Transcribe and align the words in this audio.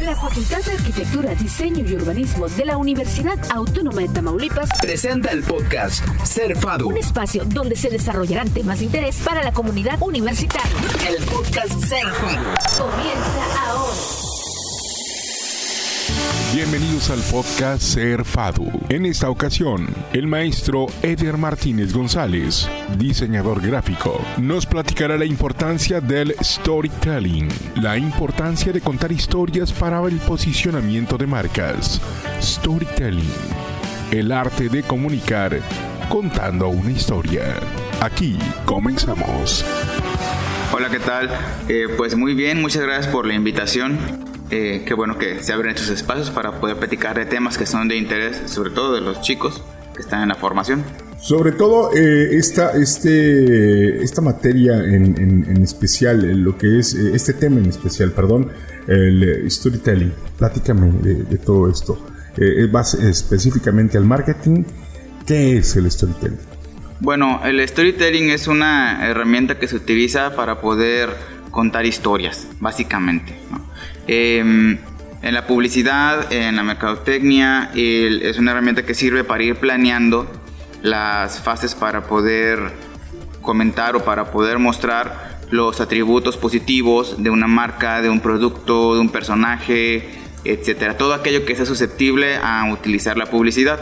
La 0.00 0.14
Facultad 0.14 0.62
de 0.62 0.72
Arquitectura, 0.72 1.34
Diseño 1.34 1.84
y 1.84 1.94
Urbanismo 1.94 2.48
de 2.48 2.64
la 2.64 2.76
Universidad 2.76 3.36
Autónoma 3.50 4.02
de 4.02 4.08
Tamaulipas 4.08 4.68
presenta 4.80 5.30
el 5.30 5.42
podcast 5.42 6.04
Ser 6.24 6.56
FADU. 6.56 6.88
Un 6.88 6.98
espacio 6.98 7.44
donde 7.44 7.74
se 7.74 7.90
desarrollarán 7.90 8.48
temas 8.50 8.78
de 8.78 8.84
interés 8.84 9.16
para 9.24 9.42
la 9.42 9.52
comunidad 9.52 10.00
universitaria. 10.00 10.70
El 11.08 11.24
podcast 11.24 11.72
Ser 11.84 12.06
FADU. 12.06 12.90
Comienza 12.90 13.66
ahora. 13.66 14.27
Bienvenidos 16.54 17.10
al 17.10 17.20
podcast 17.30 17.82
Ser 17.82 18.24
Fadu. 18.24 18.70
En 18.88 19.04
esta 19.04 19.28
ocasión, 19.28 19.86
el 20.14 20.26
maestro 20.26 20.86
Eder 21.02 21.36
Martínez 21.36 21.92
González, 21.92 22.66
diseñador 22.96 23.60
gráfico, 23.60 24.18
nos 24.38 24.64
platicará 24.64 25.18
la 25.18 25.26
importancia 25.26 26.00
del 26.00 26.34
storytelling, 26.42 27.48
la 27.82 27.98
importancia 27.98 28.72
de 28.72 28.80
contar 28.80 29.12
historias 29.12 29.74
para 29.74 30.02
el 30.06 30.16
posicionamiento 30.20 31.18
de 31.18 31.26
marcas. 31.26 32.00
Storytelling, 32.40 33.30
el 34.10 34.32
arte 34.32 34.70
de 34.70 34.82
comunicar 34.82 35.60
contando 36.08 36.68
una 36.68 36.90
historia. 36.90 37.56
Aquí 38.00 38.38
comenzamos. 38.64 39.66
Hola, 40.72 40.88
¿qué 40.88 40.98
tal? 40.98 41.28
Eh, 41.68 41.88
pues 41.94 42.16
muy 42.16 42.34
bien, 42.34 42.62
muchas 42.62 42.84
gracias 42.84 43.12
por 43.12 43.26
la 43.26 43.34
invitación. 43.34 43.98
Eh, 44.50 44.82
qué 44.86 44.94
bueno 44.94 45.18
que 45.18 45.42
se 45.42 45.52
abren 45.52 45.74
estos 45.74 45.90
espacios 45.90 46.30
para 46.30 46.60
poder 46.60 46.76
platicar 46.76 47.16
de 47.16 47.26
temas 47.26 47.58
que 47.58 47.66
son 47.66 47.88
de 47.88 47.96
interés, 47.96 48.42
sobre 48.46 48.70
todo 48.70 48.94
de 48.94 49.00
los 49.00 49.20
chicos 49.20 49.62
que 49.94 50.02
están 50.02 50.22
en 50.22 50.28
la 50.28 50.34
formación. 50.36 50.84
Sobre 51.20 51.50
todo 51.52 51.90
eh, 51.94 52.36
esta, 52.36 52.72
este, 52.72 54.02
esta 54.02 54.22
materia 54.22 54.78
en, 54.84 55.20
en, 55.20 55.62
especial, 55.62 56.24
eh, 56.24 56.34
lo 56.34 56.56
que 56.56 56.78
es 56.78 56.94
eh, 56.94 57.10
este 57.12 57.32
tema 57.32 57.58
en 57.58 57.66
especial, 57.66 58.12
perdón, 58.12 58.50
el 58.86 59.50
storytelling. 59.50 60.12
Platícame 60.38 60.92
de, 61.02 61.24
de 61.24 61.38
todo 61.38 61.68
esto. 61.68 61.98
vas 62.70 62.94
específicamente 62.94 63.98
al 63.98 64.04
marketing. 64.04 64.62
¿Qué 65.26 65.58
es 65.58 65.76
el 65.76 65.90
storytelling? 65.90 66.38
Bueno, 67.00 67.40
el 67.44 67.66
storytelling 67.68 68.30
es 68.30 68.46
una 68.46 69.06
herramienta 69.06 69.58
que 69.58 69.66
se 69.66 69.76
utiliza 69.76 70.34
para 70.36 70.60
poder 70.60 71.10
contar 71.58 71.84
historias, 71.86 72.46
básicamente. 72.60 73.34
Em, 74.06 74.78
en 75.22 75.34
la 75.34 75.44
publicidad, 75.48 76.32
en 76.32 76.54
la 76.54 76.62
mercadotecnia, 76.62 77.72
es 77.74 78.38
una 78.38 78.52
herramienta 78.52 78.86
que 78.86 78.94
sirve 78.94 79.24
para 79.24 79.42
ir 79.42 79.56
planeando 79.56 80.30
las 80.82 81.40
fases 81.40 81.74
para 81.74 82.02
poder 82.02 82.60
comentar 83.42 83.96
o 83.96 84.04
para 84.04 84.30
poder 84.30 84.60
mostrar 84.60 85.40
los 85.50 85.80
atributos 85.80 86.36
positivos 86.36 87.20
de 87.24 87.28
una 87.28 87.48
marca, 87.48 88.02
de 88.02 88.08
un 88.08 88.20
producto, 88.20 88.94
de 88.94 89.00
un 89.00 89.08
personaje, 89.08 90.10
etcétera. 90.44 90.96
Todo 90.96 91.12
aquello 91.12 91.44
que 91.44 91.56
sea 91.56 91.66
susceptible 91.66 92.36
a 92.36 92.72
utilizar 92.72 93.16
la 93.16 93.26
publicidad. 93.26 93.80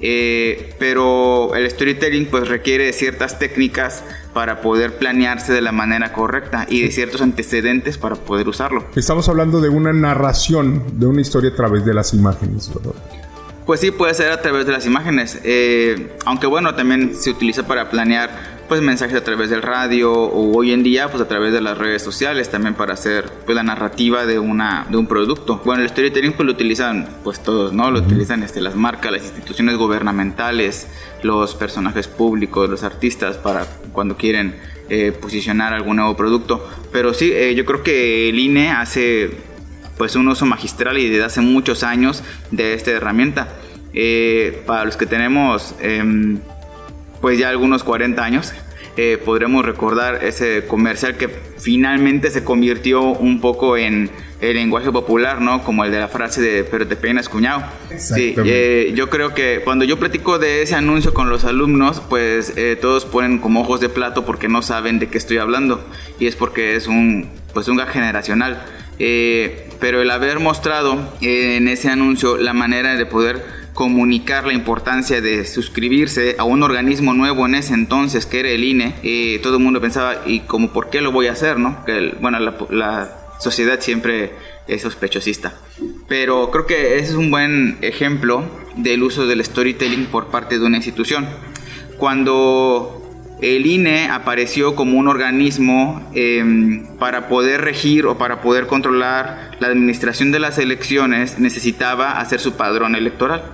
Eh, 0.00 0.74
pero 0.78 1.54
el 1.54 1.68
storytelling 1.70 2.26
pues 2.26 2.48
requiere 2.48 2.92
ciertas 2.92 3.38
técnicas 3.38 4.04
para 4.32 4.60
poder 4.60 4.96
planearse 4.96 5.52
de 5.52 5.60
la 5.60 5.72
manera 5.72 6.12
correcta 6.12 6.66
y 6.68 6.82
de 6.82 6.90
ciertos 6.92 7.20
antecedentes 7.20 7.98
para 7.98 8.14
poder 8.14 8.48
usarlo. 8.48 8.84
Estamos 8.94 9.28
hablando 9.28 9.60
de 9.60 9.68
una 9.68 9.92
narración 9.92 10.84
de 11.00 11.06
una 11.06 11.20
historia 11.20 11.50
a 11.50 11.54
través 11.56 11.84
de 11.84 11.94
las 11.94 12.14
imágenes, 12.14 12.70
¿verdad? 12.72 12.94
Pues 13.68 13.80
sí, 13.80 13.90
puede 13.90 14.14
ser 14.14 14.32
a 14.32 14.40
través 14.40 14.64
de 14.64 14.72
las 14.72 14.86
imágenes, 14.86 15.40
eh, 15.44 16.08
aunque 16.24 16.46
bueno, 16.46 16.74
también 16.74 17.14
se 17.14 17.28
utiliza 17.28 17.66
para 17.66 17.90
planear 17.90 18.30
pues 18.66 18.80
mensajes 18.80 19.14
a 19.14 19.22
través 19.22 19.50
del 19.50 19.60
radio 19.60 20.10
o 20.10 20.56
hoy 20.56 20.72
en 20.72 20.82
día 20.82 21.10
pues 21.10 21.22
a 21.22 21.28
través 21.28 21.52
de 21.52 21.60
las 21.60 21.76
redes 21.76 22.00
sociales 22.00 22.48
también 22.48 22.72
para 22.72 22.94
hacer 22.94 23.30
pues 23.44 23.54
la 23.54 23.62
narrativa 23.62 24.24
de 24.24 24.38
una 24.38 24.86
de 24.88 24.96
un 24.96 25.06
producto. 25.06 25.60
Bueno, 25.66 25.82
el 25.82 25.90
storytelling 25.90 26.32
pues 26.32 26.46
lo 26.46 26.52
utilizan 26.52 27.10
pues 27.22 27.42
todos, 27.42 27.74
¿no? 27.74 27.90
Lo 27.90 27.98
utilizan 27.98 28.42
este 28.42 28.62
las 28.62 28.74
marcas, 28.74 29.12
las 29.12 29.24
instituciones 29.24 29.76
gubernamentales, 29.76 30.88
los 31.22 31.54
personajes 31.54 32.08
públicos, 32.08 32.70
los 32.70 32.84
artistas 32.84 33.36
para 33.36 33.66
cuando 33.92 34.16
quieren 34.16 34.54
eh, 34.88 35.12
posicionar 35.12 35.74
algún 35.74 35.96
nuevo 35.96 36.16
producto. 36.16 36.66
Pero 36.90 37.12
sí, 37.12 37.32
eh, 37.34 37.54
yo 37.54 37.66
creo 37.66 37.82
que 37.82 38.30
el 38.30 38.38
INE 38.38 38.70
hace 38.70 39.57
pues 39.98 40.16
un 40.16 40.28
uso 40.28 40.46
magistral 40.46 40.96
y 40.98 41.08
desde 41.10 41.24
hace 41.24 41.40
muchos 41.42 41.82
años 41.82 42.22
de 42.50 42.74
esta 42.74 42.92
herramienta. 42.92 43.48
Eh, 43.92 44.62
para 44.66 44.84
los 44.84 44.96
que 44.96 45.06
tenemos 45.06 45.74
em, 45.80 46.38
pues 47.20 47.38
ya 47.38 47.48
algunos 47.48 47.84
40 47.84 48.24
años, 48.24 48.54
eh, 48.96 49.16
podremos 49.24 49.64
recordar 49.64 50.24
ese 50.24 50.64
comercial 50.66 51.16
que 51.16 51.28
finalmente 51.28 52.32
se 52.32 52.42
convirtió 52.42 53.02
un 53.02 53.40
poco 53.40 53.76
en 53.76 54.10
el 54.40 54.56
lenguaje 54.56 54.90
popular, 54.90 55.40
¿no? 55.40 55.62
Como 55.62 55.84
el 55.84 55.92
de 55.92 56.00
la 56.00 56.08
frase 56.08 56.40
de 56.40 56.64
pero 56.64 56.84
te 56.84 56.96
peinas 56.96 57.28
cuñado. 57.28 57.62
Sí, 57.96 58.34
eh, 58.44 58.92
yo 58.96 59.08
creo 59.08 59.34
que 59.34 59.60
cuando 59.64 59.84
yo 59.84 60.00
platico 60.00 60.40
de 60.40 60.62
ese 60.62 60.74
anuncio 60.74 61.14
con 61.14 61.28
los 61.30 61.44
alumnos, 61.44 62.02
pues 62.08 62.52
eh, 62.56 62.76
todos 62.80 63.04
ponen 63.04 63.38
como 63.38 63.60
ojos 63.60 63.80
de 63.80 63.88
plato 63.88 64.24
porque 64.24 64.48
no 64.48 64.62
saben 64.62 64.98
de 64.98 65.08
qué 65.08 65.18
estoy 65.18 65.38
hablando 65.38 65.84
y 66.18 66.26
es 66.26 66.34
porque 66.34 66.74
es 66.74 66.88
un 66.88 67.28
pues 67.54 67.68
un 67.68 67.76
gag 67.76 67.90
generacional. 67.90 68.64
Pero 68.98 70.02
el 70.02 70.10
haber 70.10 70.40
mostrado 70.40 71.12
en 71.20 71.68
ese 71.68 71.88
anuncio 71.88 72.36
la 72.36 72.52
manera 72.52 72.96
de 72.96 73.06
poder 73.06 73.58
comunicar 73.78 74.44
la 74.44 74.54
importancia 74.54 75.20
de 75.20 75.46
suscribirse 75.46 76.34
a 76.36 76.42
un 76.42 76.64
organismo 76.64 77.14
nuevo 77.14 77.46
en 77.46 77.54
ese 77.54 77.74
entonces 77.74 78.26
que 78.26 78.40
era 78.40 78.48
el 78.48 78.64
INE, 78.64 78.96
y 79.04 79.38
todo 79.38 79.58
el 79.58 79.62
mundo 79.62 79.80
pensaba, 79.80 80.22
¿y 80.26 80.40
como 80.40 80.72
por 80.72 80.90
qué 80.90 81.00
lo 81.00 81.12
voy 81.12 81.28
a 81.28 81.32
hacer? 81.32 81.60
¿no? 81.60 81.84
Que 81.84 82.12
bueno, 82.20 82.40
la, 82.40 83.14
sociedad 83.38 83.78
siempre 83.78 84.32
es 84.66 84.82
sospechosista. 84.82 85.54
Pero 86.08 86.50
creo 86.50 86.66
que 86.66 86.98
ese 86.98 87.10
es 87.10 87.14
un 87.14 87.30
buen 87.30 87.78
ejemplo 87.82 88.42
del 88.74 89.04
uso 89.04 89.28
del 89.28 89.44
storytelling 89.44 90.06
por 90.06 90.26
parte 90.26 90.58
de 90.58 90.66
una 90.66 90.78
institución. 90.78 91.28
Cuando 91.98 93.07
el 93.40 93.66
INE 93.66 94.08
apareció 94.08 94.74
como 94.74 94.98
un 94.98 95.06
organismo 95.06 96.02
em, 96.14 96.86
para 96.98 97.28
poder 97.28 97.60
regir 97.60 98.06
o 98.06 98.18
para 98.18 98.40
poder 98.40 98.66
controlar 98.66 99.52
la 99.60 99.68
administración 99.68 100.32
de 100.32 100.40
las 100.40 100.58
elecciones 100.58 101.38
necesitaba 101.38 102.20
hacer 102.20 102.40
su 102.40 102.54
padrón 102.54 102.94
electoral. 102.94 103.44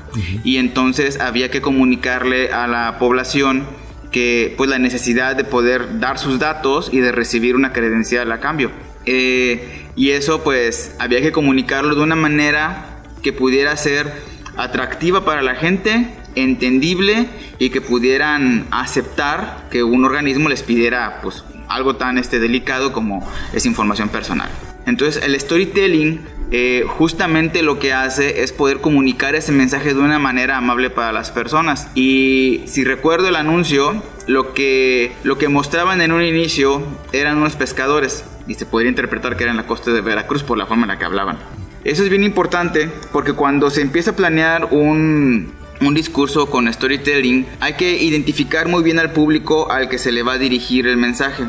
Y 0.43 0.57
entonces 0.57 1.21
había 1.21 1.51
que 1.51 1.61
comunicarle 1.61 2.53
a 2.53 2.67
la 2.67 2.99
población 2.99 3.67
que 4.11 4.55
pues 4.57 4.71
la 4.71 4.79
necesidad 4.79 5.37
de 5.37 5.45
poder 5.45 5.99
dar 5.99 6.19
sus 6.19 6.39
datos 6.39 6.89
y 6.93 7.01
de 7.01 7.13
recibir 7.13 7.57
una 7.57 7.73
credencial 7.73 8.31
a 8.33 8.41
cambio. 8.41 8.71
Eh, 9.07 9.87
y 9.97 10.11
eso 10.11 10.43
pues 10.43 10.95
había 10.99 11.21
que 11.21 11.33
comunicarlo 11.33 11.95
de 11.95 12.03
una 12.03 12.17
manera 12.17 13.03
que 13.23 13.33
pudiera 13.33 13.77
ser 13.77 14.13
atractiva 14.57 15.25
para 15.25 15.43
la 15.43 15.57
gente 15.57 16.15
entendible 16.35 17.29
y 17.59 17.71
que 17.71 17.81
pudieran 17.81 18.67
aceptar 18.71 19.69
que 19.71 19.83
un 19.83 20.05
organismo 20.05 20.49
les 20.49 20.63
pidiera 20.63 21.21
pues 21.23 21.45
algo 21.69 21.97
tan 21.97 22.19
este 22.19 22.39
delicado 22.39 22.93
como 22.93 23.27
es 23.53 23.67
información 23.67 24.09
personal. 24.09 24.51
Entonces 24.87 25.23
el 25.23 25.39
storytelling 25.41 26.21
eh, 26.51 26.85
justamente 26.87 27.63
lo 27.63 27.79
que 27.79 27.93
hace 27.93 28.43
es 28.43 28.53
poder 28.53 28.81
comunicar 28.81 29.35
ese 29.35 29.51
mensaje 29.51 29.95
de 29.95 30.01
una 30.01 30.19
manera 30.19 30.59
amable 30.59 30.91
para 30.91 31.13
las 31.13 31.31
personas. 31.31 31.89
Y 31.95 32.63
si 32.67 32.85
recuerdo 32.85 33.29
el 33.29 33.37
anuncio, 33.37 34.03
lo 34.27 34.55
que, 34.55 35.13
lo 35.25 35.39
que 35.39 35.49
mostraban 35.49 36.01
en 36.01 36.13
un 36.13 36.23
inicio 36.23 36.83
eran 37.13 37.39
unos 37.39 37.57
pescadores 37.57 38.25
y 38.47 38.55
se 38.55 38.67
podría 38.67 38.91
interpretar 38.91 39.37
que 39.37 39.45
eran 39.45 39.57
la 39.57 39.67
costa 39.67 39.91
de 39.91 40.01
Veracruz 40.01 40.43
por 40.43 40.59
la 40.59 40.67
forma 40.67 40.85
en 40.85 40.89
la 40.89 40.99
que 40.99 41.05
hablaban. 41.05 41.39
Eso 41.83 42.03
es 42.03 42.09
bien 42.09 42.25
importante 42.25 42.91
porque 43.13 43.33
cuando 43.33 43.71
se 43.71 43.83
empieza 43.83 44.13
a 44.13 44.17
planear 44.17 44.69
un, 44.71 45.53
un 45.81 45.95
discurso 45.95 46.51
con 46.51 46.73
storytelling, 46.73 47.47
hay 47.61 47.75
que 47.75 48.03
identificar 48.03 48.69
muy 48.69 48.83
bien 48.83 48.99
al 48.99 49.13
público 49.13 49.71
al 49.71 49.89
que 49.89 49.99
se 49.99 50.13
le 50.13 50.23
va 50.23 50.35
a 50.35 50.39
dirigir 50.39 50.87
el 50.87 50.97
mensaje. 50.97 51.45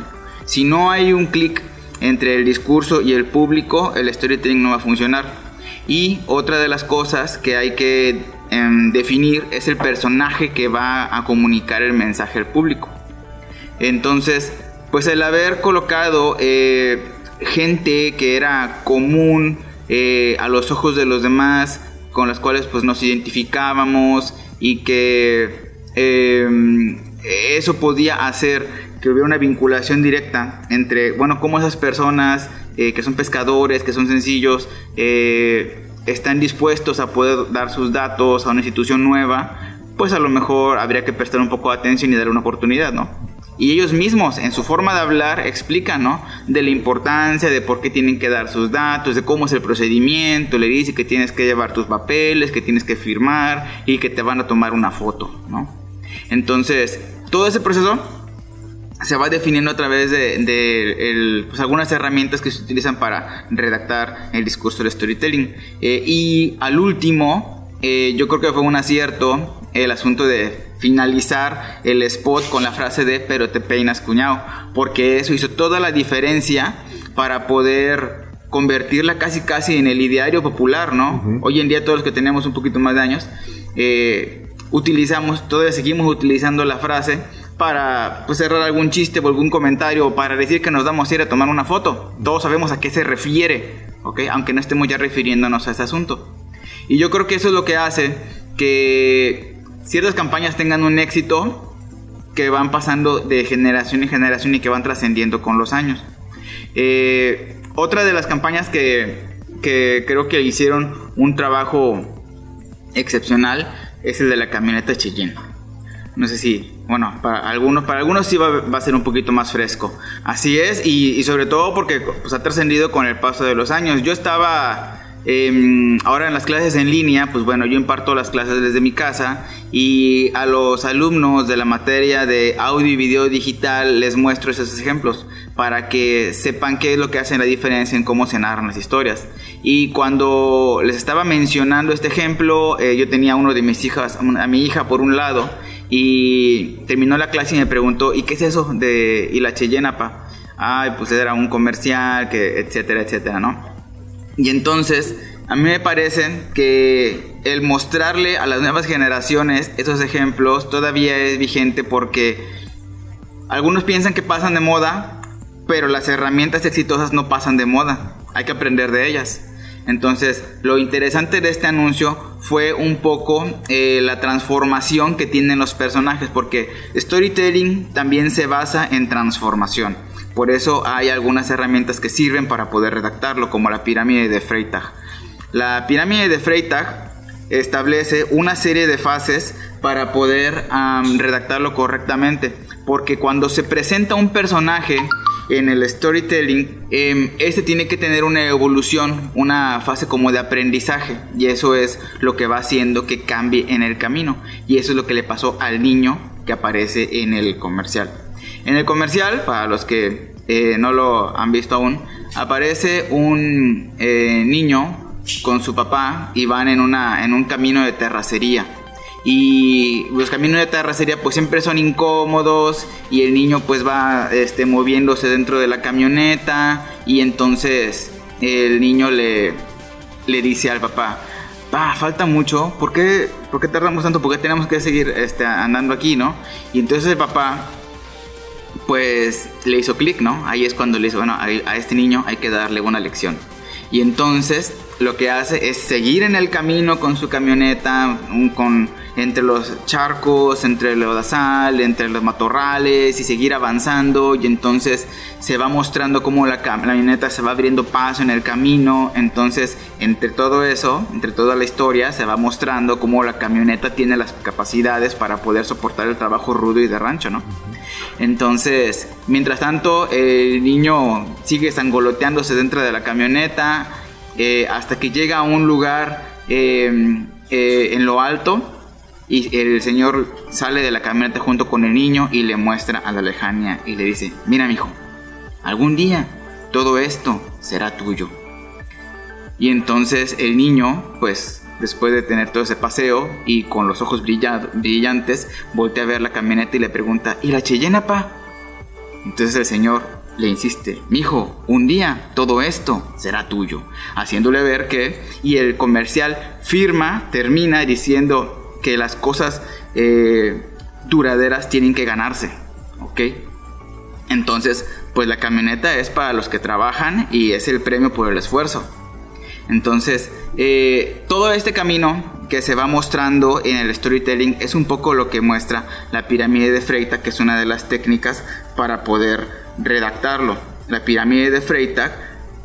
Si 0.46 0.63
no 0.63 0.91
hay 0.91 1.13
un 1.13 1.28
clic 1.28 1.62
entre 2.02 2.36
el 2.36 2.46
discurso 2.46 3.02
y 3.02 3.13
el 3.13 3.25
público, 3.25 3.94
el 3.96 4.13
storytelling 4.13 4.62
no 4.62 4.72
va 4.72 4.78
a 4.78 4.80
funcionar. 4.80 5.34
Y 5.88 6.19
otra 6.25 6.60
de 6.60 6.68
las 6.68 6.83
cosas 6.83 7.38
que 7.38 7.57
hay 7.57 7.75
que 7.75 8.24
em, 8.50 8.92
definir 8.92 9.45
es 9.51 9.68
el 9.68 9.77
personaje 9.77 10.50
que 10.50 10.68
va 10.68 11.16
a 11.16 11.24
comunicar 11.24 11.81
el 11.81 11.94
mensaje 11.94 12.39
al 12.39 12.48
público. 12.48 12.89
Entonces, 13.80 14.54
pues 14.92 15.07
el 15.07 15.22
haber 15.22 15.62
colocado 15.62 16.38
eh, 16.39 17.04
gente 17.42 18.16
que 18.16 18.38
era 18.38 18.81
común 18.83 19.60
eh, 19.89 20.38
a 20.39 20.48
los 20.48 20.72
ojos 20.72 20.95
de 20.95 21.06
los 21.06 21.22
demás, 21.22 21.81
con 22.15 22.29
las 22.29 22.39
cuales 22.39 22.65
pues 22.65 22.85
nos 22.85 23.03
identificábamos 23.03 24.33
y 24.62 24.85
que 24.85 25.73
em, 25.95 26.97
eso 27.57 27.75
podía 27.75 28.25
hacer 28.25 28.65
que 29.01 29.09
hubiera 29.09 29.25
una 29.25 29.38
vinculación 29.38 30.01
directa 30.01 30.62
entre, 30.69 31.12
bueno, 31.12 31.41
cómo 31.41 31.59
esas 31.59 31.75
personas 31.75 32.50
eh, 32.77 32.94
que 32.94 33.03
son 33.03 33.15
pescadores, 33.15 33.83
que 33.83 33.91
son 33.91 34.07
sencillos, 34.07 34.69
eh, 34.95 35.89
están 36.06 36.39
dispuestos 36.39 37.01
a 37.01 37.12
poder 37.12 37.51
dar 37.51 37.69
sus 37.69 37.91
datos 37.91 38.47
a 38.47 38.51
una 38.51 38.62
institución 38.62 39.03
nueva, 39.03 39.75
pues 39.97 40.13
a 40.13 40.19
lo 40.19 40.29
mejor 40.29 40.77
habría 40.77 41.03
que 41.03 41.12
prestar 41.12 41.41
un 41.41 41.50
poco 41.50 41.69
de 41.71 41.79
atención 41.79 42.13
y 42.13 42.15
dar 42.15 42.29
una 42.29 42.39
oportunidad, 42.39 42.94
¿no? 42.94 43.09
Y 43.57 43.72
ellos 43.72 43.94
mismos 43.94 44.38
en 44.38 44.52
su 44.52 44.63
forma 44.63 44.94
de 44.94 45.00
hablar 45.00 45.46
explican, 45.48 46.04
¿no? 46.04 46.24
De 46.48 46.62
la 46.62 46.69
importancia, 46.69 47.50
de 47.50 47.62
por 47.62 47.81
qué 47.81 47.90
tienen 47.90 48.19
que 48.19 48.30
dar 48.30 48.50
sus 48.50 48.72
datos, 48.72 49.16
de 49.16 49.24
cómo 49.24 49.46
es 49.46 49.54
el 49.54 49.62
procedimiento, 49.62 50.57
le 50.57 50.68
dice 50.68 50.94
que 50.94 51.06
tienes 51.06 51.31
que 51.31 51.46
llevar 51.46 51.74
tus 51.74 51.86
papeles, 51.86 52.52
que 52.52 52.62
tienes 52.62 52.84
que 52.84 52.96
firmar 52.96 53.84
y 53.86 53.98
que 53.98 54.10
te 54.10 54.22
van 54.22 54.40
a 54.42 54.48
tomar 54.48 54.74
una 54.74 54.92
foto, 54.92 55.44
¿no? 55.48 55.74
Entonces, 56.30 57.00
todo 57.30 57.48
ese 57.48 57.60
proceso 57.60 58.00
se 59.02 59.16
va 59.16 59.30
definiendo 59.30 59.72
a 59.72 59.75
través 59.75 60.12
de, 60.12 61.46
pues, 61.48 61.60
algunas 61.60 61.92
herramientas 61.92 62.42
que 62.42 62.51
se 62.51 62.63
utilizan 62.63 62.98
para 62.98 63.46
redactar 63.51 64.30
el 64.34 64.44
discurso 64.44 64.84
de 64.84 64.92
storytelling. 64.92 65.54
Eh, 65.81 66.04
y 66.06 66.58
al 66.60 66.80
último, 66.80 67.69
eh, 67.81 68.13
yo 68.18 68.28
creo 68.28 68.42
que 68.42 68.54
fue 68.54 68.62
un 68.62 68.75
acierto 68.75 69.60
el 69.74 69.92
asunto 69.92 70.25
de 70.25 70.64
finalizar 70.86 71.82
el 71.84 72.04
spot 72.04 72.48
con 72.52 72.62
la 72.62 72.72
frase 72.72 73.06
de 73.06 73.20
pero 73.20 73.50
te 73.50 73.60
peinas 73.60 74.02
cuñado, 74.02 74.44
porque 74.76 75.18
eso 75.18 75.34
hizo 75.34 75.50
toda 75.50 75.80
la 75.80 75.92
diferencia 75.92 76.76
para 77.16 77.48
poder 77.48 78.26
convertirla 78.52 79.18
casi 79.18 79.42
casi 79.42 79.78
en 79.78 79.88
el 79.88 80.00
ideario 80.00 80.44
popular, 80.44 80.94
¿no? 80.94 81.40
Hoy 81.42 81.60
en 81.60 81.70
día 81.70 81.84
todos 81.84 81.98
los 81.98 82.04
que 82.04 82.12
tenemos 82.12 82.46
un 82.46 82.54
poquito 82.54 82.78
más 82.78 82.94
de 82.94 83.02
años, 83.02 83.28
eh, 83.76 84.46
utilizamos, 84.70 85.50
todavía 85.50 85.72
seguimos 85.72 86.06
utilizando 86.06 86.64
la 86.66 86.78
frase 86.78 87.18
para 87.58 88.26
pues, 88.28 88.38
cerrar 88.38 88.62
algún 88.62 88.92
chiste 88.92 89.22
o 89.22 89.28
algún 89.28 89.50
comentario 89.50 90.06
o 90.06 90.14
para 90.14 90.36
decir 90.36 90.62
que 90.62 90.70
nos 90.70 90.86
damos 90.86 91.10
a 91.10 91.16
ir 91.16 91.22
a 91.24 91.30
tomar 91.30 91.50
una 91.50 91.66
foto. 91.66 92.14
Todos 92.24 92.44
sabemos 92.44 92.72
a 92.72 92.80
qué 92.80 92.92
se 92.92 93.04
refiere, 93.04 93.88
¿ok? 94.04 94.20
Aunque 94.30 94.54
no 94.54 94.60
estemos 94.60 94.88
ya 94.88 94.98
refiriéndonos 94.98 95.68
a 95.68 95.72
ese 95.72 95.82
asunto. 95.82 96.32
Y 96.88 97.00
yo 97.00 97.10
creo 97.10 97.26
que 97.26 97.34
eso 97.34 97.48
es 97.48 97.56
lo 97.56 97.66
que 97.66 97.76
hace 97.76 98.16
que 98.56 99.55
ciertas 99.86 100.16
campañas 100.16 100.58
tengan 100.58 100.84
un 100.84 101.00
éxito 101.00 101.76
que 102.36 102.50
van 102.50 102.70
pasando 102.70 103.20
de 103.20 103.46
generación 103.46 104.04
en 104.04 104.10
generación 104.10 104.54
y 104.54 104.60
que 104.60 104.70
van 104.70 104.84
trascendiendo 104.84 105.42
con 105.42 105.58
los 105.58 105.72
años. 105.72 106.04
Eh, 106.76 107.62
otra 107.76 108.04
de 108.04 108.14
las 108.14 108.28
campañas 108.28 108.68
que, 108.68 109.24
que, 109.62 110.04
creo 110.06 110.28
que 110.28 110.42
hicieron 110.42 111.12
un 111.16 111.36
trabajo 111.36 112.24
excepcional 112.94 113.74
es 114.04 114.20
el 114.20 114.30
de 114.30 114.36
la 114.36 114.50
camioneta 114.50 114.96
Cheyenne. 114.96 115.36
No 116.16 116.28
sé 116.28 116.38
si, 116.38 116.72
bueno, 116.88 117.20
para 117.22 117.50
algunos, 117.50 117.84
para 117.84 118.00
algunos 118.00 118.28
sí 118.28 118.38
va, 118.38 118.62
va 118.62 118.78
a 118.78 118.82
ser 118.82 118.96
un 118.96 119.04
poquito 119.04 119.32
más 119.32 119.52
fresco. 119.52 119.98
Así 120.24 120.60
es, 120.60 120.86
y, 120.86 121.12
y 121.12 121.24
sobre 121.24 121.46
todo 121.46 121.74
porque 121.74 122.00
pues, 122.00 122.34
ha 122.34 122.44
trascendido 122.44 122.92
con 122.92 123.06
el 123.06 123.20
paso 123.20 123.44
de 123.44 123.56
los 123.56 123.72
años. 123.72 124.02
Yo 124.02 124.14
estaba 124.14 124.94
Em, 125.27 125.98
ahora 126.06 126.27
en 126.27 126.36
las 126.36 126.45
clases 126.45 126.75
en 126.75 126.92
línea, 126.92 127.31
pues 127.31 127.44
bueno, 127.44 127.66
yo 127.66 127.77
imparto 127.77 128.13
las 128.13 128.30
clases 128.30 128.62
desde 128.62 128.80
mi 128.80 128.92
casa 128.92 129.48
y 129.72 130.31
a 130.36 130.45
los 130.45 130.86
alumnos 130.86 131.48
de 131.48 131.57
la 131.57 131.66
materia 131.66 132.27
de 132.27 132.56
audio 132.60 132.86
y 132.86 132.95
video 132.95 133.27
digital 133.27 134.00
les 134.00 134.16
muestro 134.18 134.51
esos 134.51 134.80
ejemplos 134.80 135.25
para 135.56 135.89
que 135.89 136.33
sepan 136.33 136.77
qué 136.77 136.94
es 136.94 137.00
lo 137.00 137.10
que 137.10 137.18
hace 137.18 137.39
la 137.39 137.45
diferencia 137.45 137.98
en 137.98 138.04
cómo 138.04 138.27
se 138.27 138.38
narran 138.38 138.68
las 138.68 138.77
historias. 138.77 139.27
Y 139.63 139.89
cuando 139.89 140.81
les 140.83 140.95
estaba 140.95 141.24
mencionando 141.24 141.92
este 141.92 142.07
ejemplo, 142.07 142.80
eh, 142.80 142.95
yo 142.95 143.10
tenía 143.10 143.36
uno 143.36 143.56
de 143.56 143.63
mis 143.63 143.83
hijas, 143.83 144.18
a 144.18 144.48
mi 144.48 144.63
hija 144.63 144.88
por 144.88 145.01
un 145.01 145.16
lado, 145.16 145.50
y 145.89 146.83
terminó 146.88 147.18
la 147.18 147.31
clase 147.31 147.56
y 147.56 147.60
me 147.60 147.66
preguntó, 147.66 148.13
¿y 148.13 148.24
qué 148.24 148.36
es 148.36 148.44
eso 148.44 148.72
de 148.74 149.30
y 149.33 149.39
la? 149.39 149.54
Ay, 150.57 150.92
pues 150.98 151.12
era 151.12 151.33
un 151.33 151.48
comercial, 151.48 152.30
que 152.30 152.60
etcétera, 152.60 153.01
etcétera, 153.01 153.39
¿no? 153.39 153.75
Y 154.38 154.50
entonces, 154.50 155.16
a 155.48 155.56
mí 155.56 155.64
me 155.64 155.80
parece 155.80 156.42
que 156.54 157.36
el 157.44 157.62
mostrarle 157.62 158.38
a 158.38 158.46
las 158.46 158.62
nuevas 158.62 158.86
generaciones 158.86 159.72
esos 159.78 160.02
ejemplos 160.02 160.70
todavía 160.70 161.18
es 161.18 161.38
vigente 161.38 161.84
porque 161.84 162.44
algunos 163.48 163.84
piensan 163.84 164.14
que 164.14 164.24
pasan 164.24 164.56
de 164.56 164.60
moda, 164.60 165.22
pero 165.68 165.88
las 165.88 166.08
herramientas 166.10 166.66
exitosas 166.66 167.14
no 167.14 167.30
pasan 167.30 167.58
de 167.58 167.66
moda. 167.66 168.18
Hay 168.34 168.46
que 168.46 168.54
aprender 168.54 168.92
de 168.92 169.08
ellas. 169.08 169.42
Entonces, 169.88 170.44
lo 170.64 170.80
interesante 170.80 171.42
de 171.42 171.50
este 171.50 171.68
anuncio 171.68 172.18
fue 172.40 172.74
un 172.74 172.98
poco 172.98 173.46
eh, 173.70 174.00
la 174.02 174.20
transformación 174.20 175.16
que 175.16 175.28
tienen 175.28 175.60
los 175.60 175.76
personajes, 175.76 176.30
porque 176.34 176.72
storytelling 176.96 177.94
también 177.94 178.32
se 178.32 178.48
basa 178.48 178.88
en 178.90 179.10
transformación. 179.10 179.96
Por 180.36 180.52
eso 180.52 180.86
hay 180.86 181.10
algunas 181.10 181.50
herramientas 181.50 182.00
que 182.00 182.10
sirven 182.10 182.48
para 182.48 182.70
poder 182.70 182.94
redactarlo, 182.94 183.50
como 183.50 183.70
la 183.70 183.84
pirámide 183.84 184.28
de 184.28 184.42
Freytag. 184.42 184.84
La 185.54 185.88
pirámide 185.88 186.28
de 186.28 186.40
Freytag 186.40 187.12
establece 187.50 188.26
una 188.32 188.56
serie 188.58 188.86
de 188.86 188.98
fases 188.98 189.56
para 189.82 190.12
poder 190.12 190.68
redactarlo 191.18 191.74
correctamente, 191.74 192.54
porque 192.86 193.18
cuando 193.18 193.48
se 193.48 193.64
presenta 193.64 194.16
un 194.16 194.30
personaje 194.30 194.98
en 195.50 195.70
el 195.70 195.88
storytelling, 195.88 196.88
em, 196.90 197.32
este 197.38 197.62
tiene 197.62 197.88
que 197.88 197.98
tener 197.98 198.24
una 198.24 198.46
evolución, 198.46 199.32
una 199.36 199.80
fase 199.82 200.08
como 200.08 200.32
de 200.32 200.40
aprendizaje, 200.40 201.18
y 201.38 201.46
eso 201.46 201.76
es 201.76 202.00
lo 202.20 202.36
que 202.36 202.48
va 202.48 202.58
haciendo 202.58 203.06
que 203.06 203.22
cambie 203.22 203.68
en 203.70 203.84
el 203.84 203.98
camino, 203.98 204.38
y 204.68 204.80
eso 204.80 204.92
es 204.92 204.96
lo 204.96 205.06
que 205.06 205.14
le 205.14 205.24
pasó 205.24 205.58
al 205.62 205.82
niño 205.82 206.20
que 206.46 206.54
aparece 206.54 207.22
en 207.22 207.34
el 207.34 207.58
comercial. 207.58 208.25
En 208.65 208.75
el 208.75 208.83
comercial, 208.83 209.44
para 209.45 209.67
los 209.67 209.85
que 209.85 210.33
eh, 210.47 210.77
no 210.79 210.91
lo 210.91 211.38
han 211.38 211.51
visto 211.51 211.75
aún, 211.75 212.01
aparece 212.35 213.07
un 213.12 213.94
eh, 214.00 214.44
niño 214.45 215.15
con 215.44 215.62
su 215.62 215.75
papá 215.75 216.31
y 216.33 216.47
van 216.47 216.67
en, 216.67 216.79
una, 216.79 217.23
en 217.23 217.33
un 217.33 217.45
camino 217.45 217.85
de 217.85 217.91
terracería. 217.94 218.65
Y 219.23 220.07
los 220.12 220.29
caminos 220.29 220.59
de 220.59 220.67
terracería 220.67 221.21
pues 221.21 221.35
siempre 221.35 221.62
son 221.62 221.77
incómodos 221.77 222.88
y 223.09 223.21
el 223.21 223.33
niño 223.33 223.59
pues 223.62 223.85
va 223.85 224.29
este, 224.31 224.65
moviéndose 224.65 225.29
dentro 225.29 225.59
de 225.59 225.67
la 225.67 225.81
camioneta 225.81 226.85
y 227.07 227.21
entonces 227.21 228.12
el 228.41 228.79
niño 228.79 229.09
le, 229.09 229.53
le 230.27 230.41
dice 230.41 230.69
al 230.69 230.79
papá, 230.79 231.19
pa, 231.71 231.95
falta 231.95 232.25
mucho, 232.25 232.73
¿por 232.79 232.94
qué, 232.94 233.29
¿por 233.50 233.59
qué 233.59 233.67
tardamos 233.67 234.03
tanto? 234.03 234.21
¿Por 234.21 234.31
qué 234.31 234.38
tenemos 234.38 234.67
que 234.67 234.79
seguir 234.79 235.09
este, 235.09 235.45
andando 235.45 235.94
aquí, 235.94 236.15
no? 236.15 236.35
Y 236.71 236.79
entonces 236.79 237.12
el 237.12 237.17
papá 237.17 237.67
pues 238.88 239.50
le 239.66 239.77
hizo 239.77 239.98
clic, 239.98 240.22
¿no? 240.22 240.48
Ahí 240.48 240.66
es 240.66 240.74
cuando 240.74 241.00
le 241.00 241.07
dice, 241.07 241.18
bueno, 241.18 241.36
a, 241.39 241.75
este 241.75 241.95
niño 241.95 242.24
hay 242.27 242.38
que 242.38 242.50
darle 242.50 242.81
una 242.81 243.00
lección. 243.00 243.38
Y 243.92 244.01
entonces 244.01 244.74
lo 245.00 245.18
que 245.18 245.30
hace 245.30 245.69
es 245.69 245.77
seguir 245.77 246.24
en 246.24 246.36
el 246.36 246.50
camino 246.50 247.00
con 247.00 247.18
su 247.18 247.30
camioneta, 247.30 248.18
con, 248.56 248.89
entre 249.15 249.44
los 249.44 249.85
charcos, 249.85 250.63
entre 250.65 250.94
el 250.94 251.00
lodazal, 251.00 251.79
entre 251.79 252.09
los 252.09 252.21
matorrales 252.21 253.19
y 253.19 253.23
seguir 253.23 253.53
avanzando. 253.53 254.35
Y 254.35 254.45
entonces 254.45 255.07
se 255.39 255.57
va 255.57 255.67
mostrando 255.67 256.21
cómo 256.21 256.45
la 256.45 256.62
camioneta 256.62 257.29
se 257.29 257.41
va 257.41 257.51
abriendo 257.51 257.85
paso 257.85 258.21
en 258.23 258.29
el 258.29 258.41
camino. 258.41 259.12
Entonces, 259.15 259.77
entre 260.00 260.29
todo 260.29 260.63
eso, 260.63 261.06
entre 261.13 261.31
toda 261.31 261.56
la 261.56 261.63
historia, 261.63 262.12
se 262.12 262.25
va 262.25 262.36
mostrando 262.38 263.00
cómo 263.00 263.24
la 263.24 263.38
camioneta 263.38 263.95
tiene 263.95 264.17
las 264.17 264.34
capacidades 264.34 265.15
para 265.15 265.38
poder 265.38 265.65
soportar 265.65 266.07
el 266.07 266.17
trabajo 266.17 266.53
rudo 266.53 266.79
y 266.81 266.88
de 266.88 267.00
rancho, 267.00 267.29
¿no? 267.29 267.41
Entonces, 268.19 269.07
mientras 269.27 269.60
tanto, 269.60 270.10
el 270.12 270.63
niño 270.63 271.25
sigue 271.43 271.72
sangoloteándose 271.72 272.55
dentro 272.55 272.81
de 272.81 272.91
la 272.91 273.03
camioneta 273.03 273.88
eh, 274.38 274.67
hasta 274.69 275.00
que 275.00 275.12
llega 275.12 275.38
a 275.38 275.43
un 275.43 275.65
lugar 275.65 276.36
em, 276.50 277.27
eh, 277.50 277.91
en 277.93 278.05
lo 278.05 278.19
alto 278.19 278.75
y 279.27 279.55
el 279.58 279.82
señor 279.82 280.27
sale 280.50 280.82
de 280.82 280.91
la 280.91 281.01
camioneta 281.01 281.39
junto 281.39 281.70
con 281.70 281.84
el 281.84 281.94
niño 281.94 282.29
y 282.32 282.44
le 282.44 282.55
muestra 282.58 283.00
a 283.00 283.12
la 283.12 283.22
lejania 283.22 283.79
y 283.86 283.96
le 283.96 284.03
dice, 284.03 284.32
mira 284.46 284.72
hijo, 284.72 284.89
algún 285.63 285.96
día 285.96 286.27
todo 286.72 286.98
esto 287.00 287.41
será 287.60 287.98
tuyo. 287.98 288.29
Y 289.58 289.70
entonces 289.70 290.36
el 290.39 290.58
niño, 290.58 291.03
pues 291.20 291.65
después 291.79 292.13
de 292.13 292.22
tener 292.22 292.51
todo 292.51 292.63
ese 292.63 292.75
paseo 292.75 293.29
y 293.46 293.63
con 293.63 293.88
los 293.88 294.01
ojos 294.01 294.22
brillantes, 294.24 295.50
voltea 295.74 296.03
a 296.03 296.08
ver 296.08 296.22
la 296.22 296.32
camioneta 296.32 296.75
y 296.75 296.79
le 296.79 296.89
pregunta, 296.89 297.38
¿y 297.41 297.51
la 297.51 297.62
Cheyenne, 297.62 298.01
pa? 298.01 298.32
Entonces 299.25 299.55
el 299.55 299.65
señor 299.65 300.03
le 300.38 300.48
insiste, 300.48 301.01
mijo, 301.10 301.63
un 301.67 301.88
día 301.88 302.32
todo 302.36 302.62
esto 302.62 303.15
será 303.17 303.48
tuyo, 303.48 303.84
haciéndole 304.15 304.62
ver 304.62 304.88
que, 304.88 305.24
y 305.44 305.58
el 305.58 305.77
comercial 305.77 306.58
firma, 306.62 307.29
termina 307.32 307.86
diciendo 307.86 308.64
que 308.86 309.00
las 309.00 309.15
cosas 309.15 309.63
eh, 309.96 310.62
duraderas 311.08 311.70
tienen 311.70 311.96
que 311.96 312.06
ganarse, 312.06 312.51
¿ok? 313.00 313.20
Entonces, 314.30 314.88
pues 315.15 315.27
la 315.27 315.38
camioneta 315.38 315.98
es 315.98 316.12
para 316.12 316.34
los 316.34 316.50
que 316.50 316.60
trabajan 316.60 317.27
y 317.32 317.54
es 317.54 317.68
el 317.68 317.82
premio 317.82 318.13
por 318.13 318.32
el 318.32 318.38
esfuerzo. 318.38 318.88
Entonces, 319.70 320.32
eh, 320.56 321.24
todo 321.27 321.51
este 321.51 321.74
camino 321.74 322.46
que 322.48 322.62
se 322.62 322.75
va 322.75 322.86
mostrando 322.86 323.60
en 323.65 323.77
el 323.77 323.96
storytelling 323.96 324.58
es 324.60 324.75
un 324.75 324.86
poco 324.86 325.15
lo 325.15 325.32
que 325.32 325.42
muestra 325.42 325.88
la 326.12 326.27
pirámide 326.27 326.70
de 326.70 326.82
Freytag, 326.82 327.24
que 327.24 327.32
es 327.32 327.39
una 327.39 327.60
de 327.60 327.65
las 327.65 327.89
técnicas 327.89 328.44
para 328.77 329.04
poder 329.04 329.48
redactarlo. 329.80 330.60
La 330.89 331.04
pirámide 331.04 331.50
de 331.50 331.62
Freytag 331.62 332.12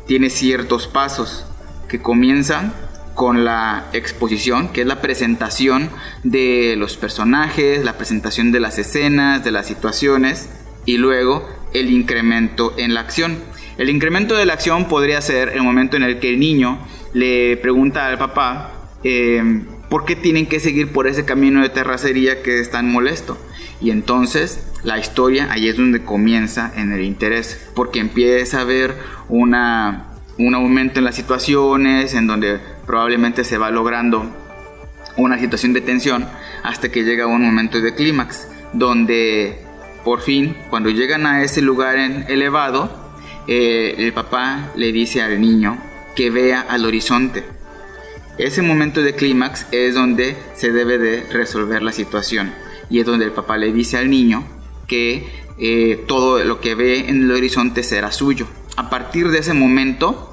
tiene 0.05 0.29
ciertos 0.29 0.87
pasos 0.87 1.47
que 1.87 1.99
comienzan 1.99 2.75
con 3.13 3.45
la 3.45 3.85
exposición, 3.93 4.69
que 4.69 4.81
es 4.81 4.87
la 4.87 5.01
presentación 5.01 5.89
de 6.23 6.75
los 6.77 6.97
personajes, 6.97 7.83
la 7.83 7.97
presentación 7.97 8.51
de 8.51 8.59
las 8.59 8.77
escenas, 8.77 9.43
de 9.43 9.51
las 9.51 9.67
situaciones, 9.67 10.49
y 10.85 10.97
luego 10.97 11.47
el 11.73 11.89
incremento 11.89 12.73
en 12.77 12.93
la 12.93 13.01
acción. 13.01 13.39
El 13.77 13.89
incremento 13.89 14.35
de 14.35 14.45
la 14.45 14.53
acción 14.53 14.87
podría 14.87 15.21
ser 15.21 15.49
el 15.49 15.63
momento 15.63 15.97
en 15.97 16.03
el 16.03 16.19
que 16.19 16.29
el 16.29 16.39
niño 16.39 16.79
le 17.13 17.57
pregunta 17.57 18.07
al 18.07 18.17
papá 18.17 18.89
eh, 19.03 19.63
por 19.89 20.05
qué 20.05 20.15
tienen 20.15 20.45
que 20.45 20.59
seguir 20.59 20.91
por 20.91 21.07
ese 21.07 21.25
camino 21.25 21.61
de 21.61 21.69
terracería 21.69 22.43
que 22.43 22.59
es 22.59 22.71
tan 22.71 22.91
molesto. 22.91 23.37
Y 23.81 23.91
entonces 23.91 24.65
la 24.83 24.99
historia 24.99 25.51
ahí 25.51 25.67
es 25.67 25.77
donde 25.77 26.03
comienza 26.03 26.71
en 26.75 26.91
el 26.91 27.01
interés, 27.01 27.69
porque 27.75 27.99
empieza 27.99 28.59
a 28.59 28.61
haber 28.61 28.95
una, 29.29 30.13
un 30.37 30.55
aumento 30.55 30.99
en 30.99 31.05
las 31.05 31.15
situaciones, 31.15 32.13
en 32.13 32.27
donde 32.27 32.59
probablemente 32.85 33.43
se 33.43 33.57
va 33.57 33.71
logrando 33.71 34.25
una 35.17 35.39
situación 35.39 35.73
de 35.73 35.81
tensión 35.81 36.27
hasta 36.63 36.89
que 36.89 37.03
llega 37.03 37.27
un 37.27 37.43
momento 37.43 37.81
de 37.81 37.93
clímax, 37.93 38.47
donde 38.73 39.59
por 40.03 40.21
fin, 40.21 40.55
cuando 40.69 40.89
llegan 40.89 41.25
a 41.25 41.43
ese 41.43 41.61
lugar 41.61 41.97
elevado, 41.97 42.89
eh, 43.47 43.95
el 43.97 44.13
papá 44.13 44.71
le 44.75 44.91
dice 44.91 45.21
al 45.21 45.39
niño 45.39 45.77
que 46.15 46.29
vea 46.29 46.61
al 46.61 46.85
horizonte. 46.85 47.43
Ese 48.37 48.61
momento 48.61 49.01
de 49.01 49.13
clímax 49.13 49.67
es 49.71 49.93
donde 49.93 50.35
se 50.55 50.71
debe 50.71 50.97
de 50.97 51.23
resolver 51.31 51.83
la 51.83 51.91
situación 51.91 52.53
y 52.89 52.99
es 52.99 53.05
donde 53.05 53.25
el 53.25 53.31
papá 53.31 53.57
le 53.57 53.71
dice 53.71 53.97
al 53.97 54.09
niño 54.09 54.43
que 54.87 55.27
eh, 55.59 56.03
todo 56.07 56.43
lo 56.43 56.59
que 56.59 56.75
ve 56.75 57.09
en 57.09 57.23
el 57.23 57.31
horizonte 57.31 57.83
será 57.83 58.11
suyo. 58.11 58.47
A 58.77 58.89
partir 58.89 59.29
de 59.29 59.39
ese 59.39 59.53
momento 59.53 60.30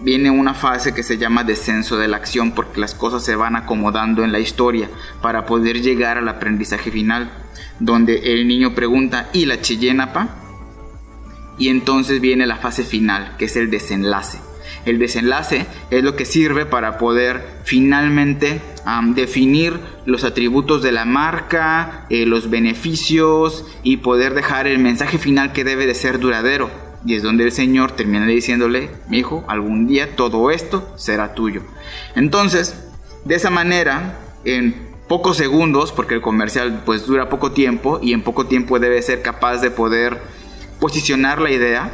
viene 0.00 0.30
una 0.30 0.54
fase 0.54 0.94
que 0.94 1.02
se 1.02 1.18
llama 1.18 1.44
descenso 1.44 1.96
de 1.96 2.08
la 2.08 2.16
acción 2.16 2.52
porque 2.52 2.80
las 2.80 2.94
cosas 2.94 3.24
se 3.24 3.36
van 3.36 3.56
acomodando 3.56 4.24
en 4.24 4.32
la 4.32 4.38
historia 4.38 4.88
para 5.20 5.46
poder 5.46 5.80
llegar 5.82 6.18
al 6.18 6.28
aprendizaje 6.28 6.90
final 6.90 7.30
donde 7.80 8.32
el 8.32 8.46
niño 8.46 8.74
pregunta 8.74 9.28
¿y 9.32 9.46
la 9.46 9.60
chillenapa? 9.60 10.28
Y 11.58 11.68
entonces 11.68 12.20
viene 12.20 12.46
la 12.46 12.56
fase 12.56 12.84
final 12.84 13.36
que 13.36 13.46
es 13.46 13.56
el 13.56 13.70
desenlace. 13.70 14.38
El 14.84 14.98
desenlace 14.98 15.66
es 15.90 16.04
lo 16.04 16.14
que 16.14 16.24
sirve 16.24 16.64
para 16.64 16.98
poder 16.98 17.60
finalmente 17.64 18.60
definir 19.14 19.80
los 20.06 20.24
atributos 20.24 20.82
de 20.82 20.92
la 20.92 21.04
marca, 21.04 22.06
eh, 22.08 22.24
los 22.24 22.48
beneficios 22.48 23.66
y 23.82 23.98
poder 23.98 24.34
dejar 24.34 24.66
el 24.66 24.78
mensaje 24.78 25.18
final 25.18 25.52
que 25.52 25.64
debe 25.64 25.86
de 25.86 25.94
ser 25.94 26.18
duradero. 26.18 26.87
Y 27.04 27.14
es 27.14 27.22
donde 27.22 27.44
el 27.44 27.52
Señor 27.52 27.92
termina 27.92 28.26
diciéndole, 28.26 28.90
mi 29.08 29.18
hijo, 29.18 29.44
algún 29.48 29.86
día 29.86 30.16
todo 30.16 30.50
esto 30.50 30.92
será 30.96 31.34
tuyo. 31.34 31.62
Entonces, 32.14 32.74
de 33.24 33.34
esa 33.34 33.50
manera, 33.50 34.18
en 34.44 34.88
pocos 35.08 35.36
segundos, 35.36 35.92
porque 35.92 36.14
el 36.14 36.20
comercial 36.20 36.82
pues 36.84 37.06
dura 37.06 37.28
poco 37.28 37.52
tiempo 37.52 37.98
y 38.02 38.12
en 38.12 38.22
poco 38.22 38.46
tiempo 38.46 38.78
debe 38.78 39.00
ser 39.02 39.22
capaz 39.22 39.58
de 39.58 39.70
poder 39.70 40.20
posicionar 40.80 41.40
la 41.40 41.50
idea, 41.50 41.90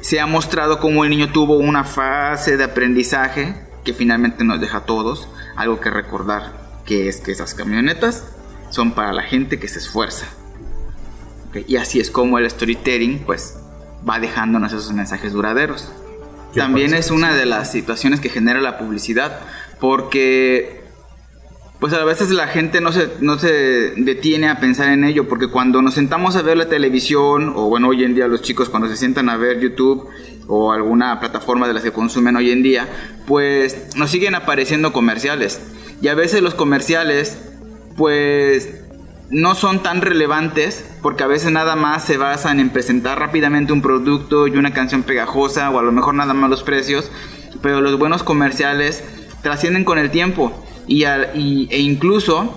se 0.00 0.20
ha 0.20 0.26
mostrado 0.26 0.78
cómo 0.78 1.04
el 1.04 1.10
niño 1.10 1.32
tuvo 1.32 1.56
una 1.56 1.84
fase 1.84 2.56
de 2.56 2.64
aprendizaje 2.64 3.54
que 3.84 3.94
finalmente 3.94 4.44
nos 4.44 4.60
deja 4.60 4.78
a 4.78 4.86
todos 4.86 5.28
algo 5.56 5.80
que 5.80 5.90
recordar, 5.90 6.82
que 6.84 7.08
es 7.08 7.20
que 7.20 7.32
esas 7.32 7.54
camionetas 7.54 8.24
son 8.70 8.92
para 8.92 9.12
la 9.12 9.22
gente 9.22 9.58
que 9.58 9.68
se 9.68 9.78
esfuerza. 9.78 10.26
Y 11.66 11.76
así 11.76 12.00
es 12.00 12.10
como 12.10 12.38
el 12.38 12.48
storytelling 12.50 13.20
pues 13.20 13.58
va 14.08 14.18
dejándonos 14.18 14.72
esos 14.72 14.92
mensajes 14.92 15.32
duraderos. 15.32 15.92
También 16.54 16.94
es 16.94 17.10
una 17.10 17.34
de 17.34 17.44
las 17.44 17.70
situaciones 17.70 18.20
que 18.20 18.30
genera 18.30 18.60
la 18.60 18.78
publicidad, 18.78 19.40
porque 19.78 20.86
pues 21.78 21.92
a 21.92 22.04
veces 22.04 22.30
la 22.30 22.48
gente 22.48 22.80
no 22.80 22.92
se, 22.92 23.10
no 23.20 23.38
se 23.38 23.92
detiene 23.96 24.48
a 24.48 24.58
pensar 24.58 24.90
en 24.90 25.04
ello, 25.04 25.28
porque 25.28 25.48
cuando 25.48 25.82
nos 25.82 25.94
sentamos 25.94 26.34
a 26.36 26.42
ver 26.42 26.56
la 26.56 26.68
televisión, 26.68 27.52
o 27.54 27.68
bueno, 27.68 27.88
hoy 27.88 28.04
en 28.04 28.14
día 28.14 28.28
los 28.28 28.40
chicos 28.40 28.70
cuando 28.70 28.88
se 28.88 28.96
sientan 28.96 29.28
a 29.28 29.36
ver 29.36 29.60
YouTube 29.60 30.08
o 30.48 30.72
alguna 30.72 31.20
plataforma 31.20 31.68
de 31.68 31.74
las 31.74 31.82
que 31.82 31.92
consumen 31.92 32.36
hoy 32.36 32.50
en 32.50 32.62
día, 32.62 32.88
pues 33.26 33.94
nos 33.96 34.10
siguen 34.10 34.34
apareciendo 34.34 34.92
comerciales. 34.92 35.60
Y 36.00 36.08
a 36.08 36.14
veces 36.14 36.40
los 36.40 36.54
comerciales, 36.54 37.38
pues 37.96 38.85
no 39.30 39.54
son 39.54 39.82
tan 39.82 40.02
relevantes 40.02 40.84
porque 41.02 41.24
a 41.24 41.26
veces 41.26 41.50
nada 41.50 41.76
más 41.76 42.04
se 42.04 42.16
basan 42.16 42.60
en 42.60 42.70
presentar 42.70 43.18
rápidamente 43.18 43.72
un 43.72 43.82
producto 43.82 44.46
y 44.46 44.56
una 44.56 44.72
canción 44.72 45.02
pegajosa 45.02 45.70
o 45.70 45.78
a 45.78 45.82
lo 45.82 45.92
mejor 45.92 46.14
nada 46.14 46.34
más 46.34 46.48
los 46.48 46.62
precios, 46.62 47.10
pero 47.62 47.80
los 47.80 47.98
buenos 47.98 48.22
comerciales 48.22 49.02
trascienden 49.42 49.84
con 49.84 49.98
el 49.98 50.10
tiempo 50.10 50.64
y, 50.86 51.04
e 51.04 51.78
incluso 51.78 52.54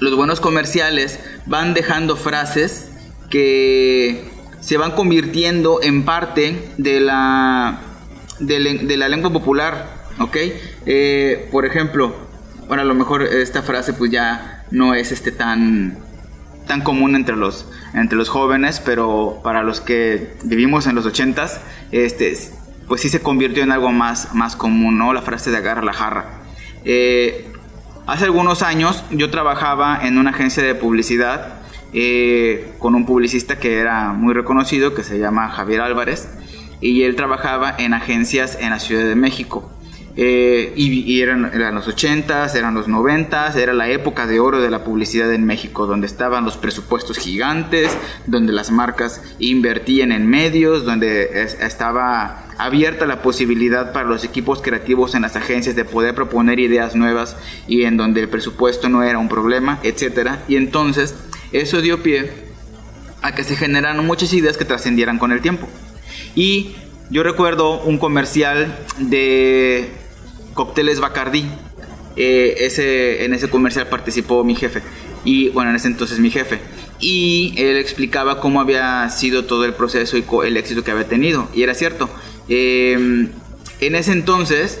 los 0.00 0.16
buenos 0.16 0.40
comerciales 0.40 1.20
van 1.46 1.74
dejando 1.74 2.16
frases 2.16 2.90
que 3.28 4.30
se 4.60 4.76
van 4.78 4.92
convirtiendo 4.92 5.80
en 5.82 6.04
parte 6.04 6.70
de 6.78 7.00
la, 7.00 7.80
de, 8.38 8.96
la 8.96 9.08
lengua 9.08 9.30
popular, 9.30 10.06
¿ok? 10.18 10.36
Eh, 10.86 11.48
por 11.52 11.66
ejemplo, 11.66 12.14
bueno, 12.66 12.82
a 12.82 12.86
lo 12.86 12.94
mejor 12.94 13.22
esta 13.22 13.62
frase 13.62 13.92
pues 13.92 14.10
ya 14.10 14.59
no 14.70 14.94
es 14.94 15.12
este 15.12 15.32
tan 15.32 15.98
tan 16.66 16.82
común 16.82 17.16
entre 17.16 17.36
los 17.36 17.66
entre 17.94 18.16
los 18.16 18.28
jóvenes, 18.28 18.80
pero 18.84 19.40
para 19.42 19.62
los 19.62 19.80
que 19.80 20.34
vivimos 20.44 20.86
en 20.86 20.94
los 20.94 21.06
ochentas, 21.06 21.60
este 21.90 22.36
pues 22.88 23.00
sí 23.00 23.08
se 23.08 23.20
convirtió 23.20 23.62
en 23.62 23.72
algo 23.72 23.90
más 23.92 24.34
más 24.34 24.56
común, 24.56 24.98
¿no? 24.98 25.12
La 25.12 25.22
frase 25.22 25.50
de 25.50 25.56
agarra 25.56 25.82
la 25.82 25.92
jarra. 25.92 26.40
Eh, 26.84 27.50
hace 28.06 28.24
algunos 28.24 28.62
años 28.62 29.04
yo 29.10 29.30
trabajaba 29.30 30.00
en 30.02 30.18
una 30.18 30.30
agencia 30.30 30.62
de 30.62 30.74
publicidad 30.74 31.60
eh, 31.92 32.72
con 32.78 32.94
un 32.94 33.04
publicista 33.04 33.58
que 33.58 33.78
era 33.78 34.12
muy 34.12 34.32
reconocido, 34.32 34.94
que 34.94 35.02
se 35.02 35.18
llama 35.18 35.48
Javier 35.48 35.80
Álvarez, 35.80 36.28
y 36.80 37.02
él 37.02 37.16
trabajaba 37.16 37.74
en 37.76 37.94
agencias 37.94 38.56
en 38.60 38.70
la 38.70 38.78
Ciudad 38.78 39.04
de 39.04 39.16
México. 39.16 39.70
Eh, 40.16 40.72
y, 40.76 41.20
eran, 41.20 41.42
los 41.74 41.88
80s, 41.88 42.54
eran 42.54 42.74
los 42.74 42.88
90s, 42.88 43.54
era 43.56 43.72
la 43.72 43.88
época 43.88 44.26
de 44.26 44.40
oro 44.40 44.60
de 44.60 44.70
la 44.70 44.84
publicidad 44.84 45.32
en 45.32 45.44
México, 45.44 45.86
donde 45.86 46.06
estaban 46.06 46.44
los 46.44 46.56
presupuestos 46.56 47.18
gigantes, 47.18 47.96
donde 48.26 48.52
las 48.52 48.70
marcas 48.70 49.22
invertían 49.38 50.12
en 50.12 50.28
medios, 50.28 50.84
donde 50.84 51.44
estaba 51.60 52.44
abierta 52.58 53.06
la 53.06 53.22
posibilidad 53.22 53.92
para 53.92 54.08
los 54.08 54.24
equipos 54.24 54.60
creativos 54.60 55.14
en 55.14 55.22
las 55.22 55.36
agencias 55.36 55.76
de 55.76 55.84
poder 55.84 56.14
proponer 56.14 56.58
ideas 56.58 56.94
nuevas 56.94 57.36
y 57.66 57.84
en 57.84 57.96
donde 57.96 58.20
el 58.20 58.28
presupuesto 58.28 58.88
no 58.88 59.02
era 59.02 59.18
un 59.18 59.28
problema, 59.28 59.78
etc. 59.82 60.32
Y 60.48 60.56
entonces 60.56 61.14
eso 61.52 61.80
dio 61.80 62.02
pie 62.02 62.30
a 63.22 63.34
que 63.34 63.44
se 63.44 63.56
generaran 63.56 64.04
muchas 64.06 64.32
ideas 64.32 64.56
que 64.56 64.64
trascendieran 64.64 65.18
con 65.18 65.32
el 65.32 65.40
tiempo. 65.40 65.68
Y 66.34 66.74
yo 67.10 67.22
recuerdo 67.22 67.80
un 67.80 67.98
comercial 67.98 68.76
de 68.98 69.90
cócteles 70.54 71.00
Bacardi. 71.00 71.46
Eh, 72.16 72.54
ese, 72.66 73.24
en 73.24 73.34
ese 73.34 73.48
comercial 73.48 73.86
participó 73.88 74.44
mi 74.44 74.54
jefe. 74.54 74.82
Y 75.24 75.50
bueno, 75.50 75.70
en 75.70 75.76
ese 75.76 75.88
entonces 75.88 76.18
mi 76.18 76.30
jefe. 76.30 76.60
Y 76.98 77.54
él 77.56 77.76
explicaba 77.76 78.40
cómo 78.40 78.60
había 78.60 79.08
sido 79.10 79.44
todo 79.44 79.64
el 79.64 79.74
proceso 79.74 80.16
y 80.16 80.24
el 80.44 80.56
éxito 80.56 80.84
que 80.84 80.90
había 80.90 81.08
tenido. 81.08 81.48
Y 81.54 81.62
era 81.62 81.74
cierto. 81.74 82.10
Em, 82.48 83.30
en 83.80 83.94
ese 83.94 84.12
entonces 84.12 84.80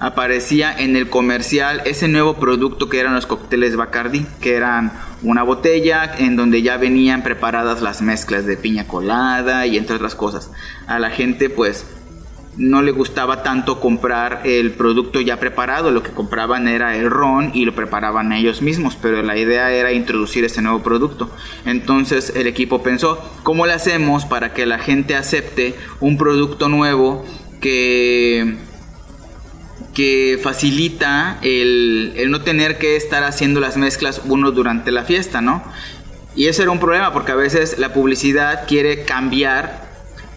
aparecía 0.00 0.72
en 0.72 0.96
el 0.96 1.10
comercial 1.10 1.82
ese 1.84 2.08
nuevo 2.08 2.34
producto 2.34 2.88
que 2.88 3.00
eran 3.00 3.14
los 3.14 3.26
cócteles 3.26 3.76
Bacardi, 3.76 4.26
que 4.40 4.54
eran 4.54 4.92
una 5.22 5.42
botella 5.42 6.14
en 6.18 6.36
donde 6.36 6.62
ya 6.62 6.76
venían 6.76 7.22
preparadas 7.22 7.82
las 7.82 8.00
mezclas 8.00 8.46
de 8.46 8.56
piña 8.56 8.86
colada 8.86 9.66
y 9.66 9.76
entre 9.76 9.96
otras 9.96 10.14
cosas. 10.14 10.50
A 10.86 10.98
la 10.98 11.10
gente 11.10 11.50
pues 11.50 11.84
no 12.58 12.82
le 12.82 12.90
gustaba 12.90 13.44
tanto 13.44 13.80
comprar 13.80 14.42
el 14.44 14.72
producto 14.72 15.20
ya 15.20 15.38
preparado, 15.38 15.92
lo 15.92 16.02
que 16.02 16.10
compraban 16.10 16.66
era 16.66 16.96
el 16.96 17.08
ron 17.08 17.52
y 17.54 17.64
lo 17.64 17.74
preparaban 17.74 18.32
ellos 18.32 18.62
mismos, 18.62 18.98
pero 19.00 19.22
la 19.22 19.38
idea 19.38 19.70
era 19.70 19.92
introducir 19.92 20.44
ese 20.44 20.60
nuevo 20.60 20.82
producto. 20.82 21.30
Entonces 21.64 22.32
el 22.34 22.48
equipo 22.48 22.82
pensó, 22.82 23.22
¿cómo 23.44 23.64
le 23.64 23.74
hacemos 23.74 24.24
para 24.24 24.52
que 24.52 24.66
la 24.66 24.78
gente 24.78 25.14
acepte 25.14 25.76
un 26.00 26.18
producto 26.18 26.68
nuevo 26.68 27.24
que 27.60 28.56
que 29.94 30.38
facilita 30.40 31.38
el, 31.42 32.12
el, 32.16 32.30
no 32.30 32.42
tener 32.42 32.78
que 32.78 32.94
estar 32.94 33.24
haciendo 33.24 33.58
las 33.58 33.76
mezclas 33.76 34.22
uno 34.26 34.52
durante 34.52 34.92
la 34.92 35.02
fiesta, 35.02 35.40
¿no? 35.40 35.64
Y 36.36 36.46
eso 36.46 36.62
era 36.62 36.70
un 36.70 36.78
problema 36.78 37.12
porque 37.12 37.32
a 37.32 37.34
veces 37.34 37.78
la 37.78 37.92
publicidad 37.92 38.64
quiere 38.68 39.02
cambiar 39.02 39.87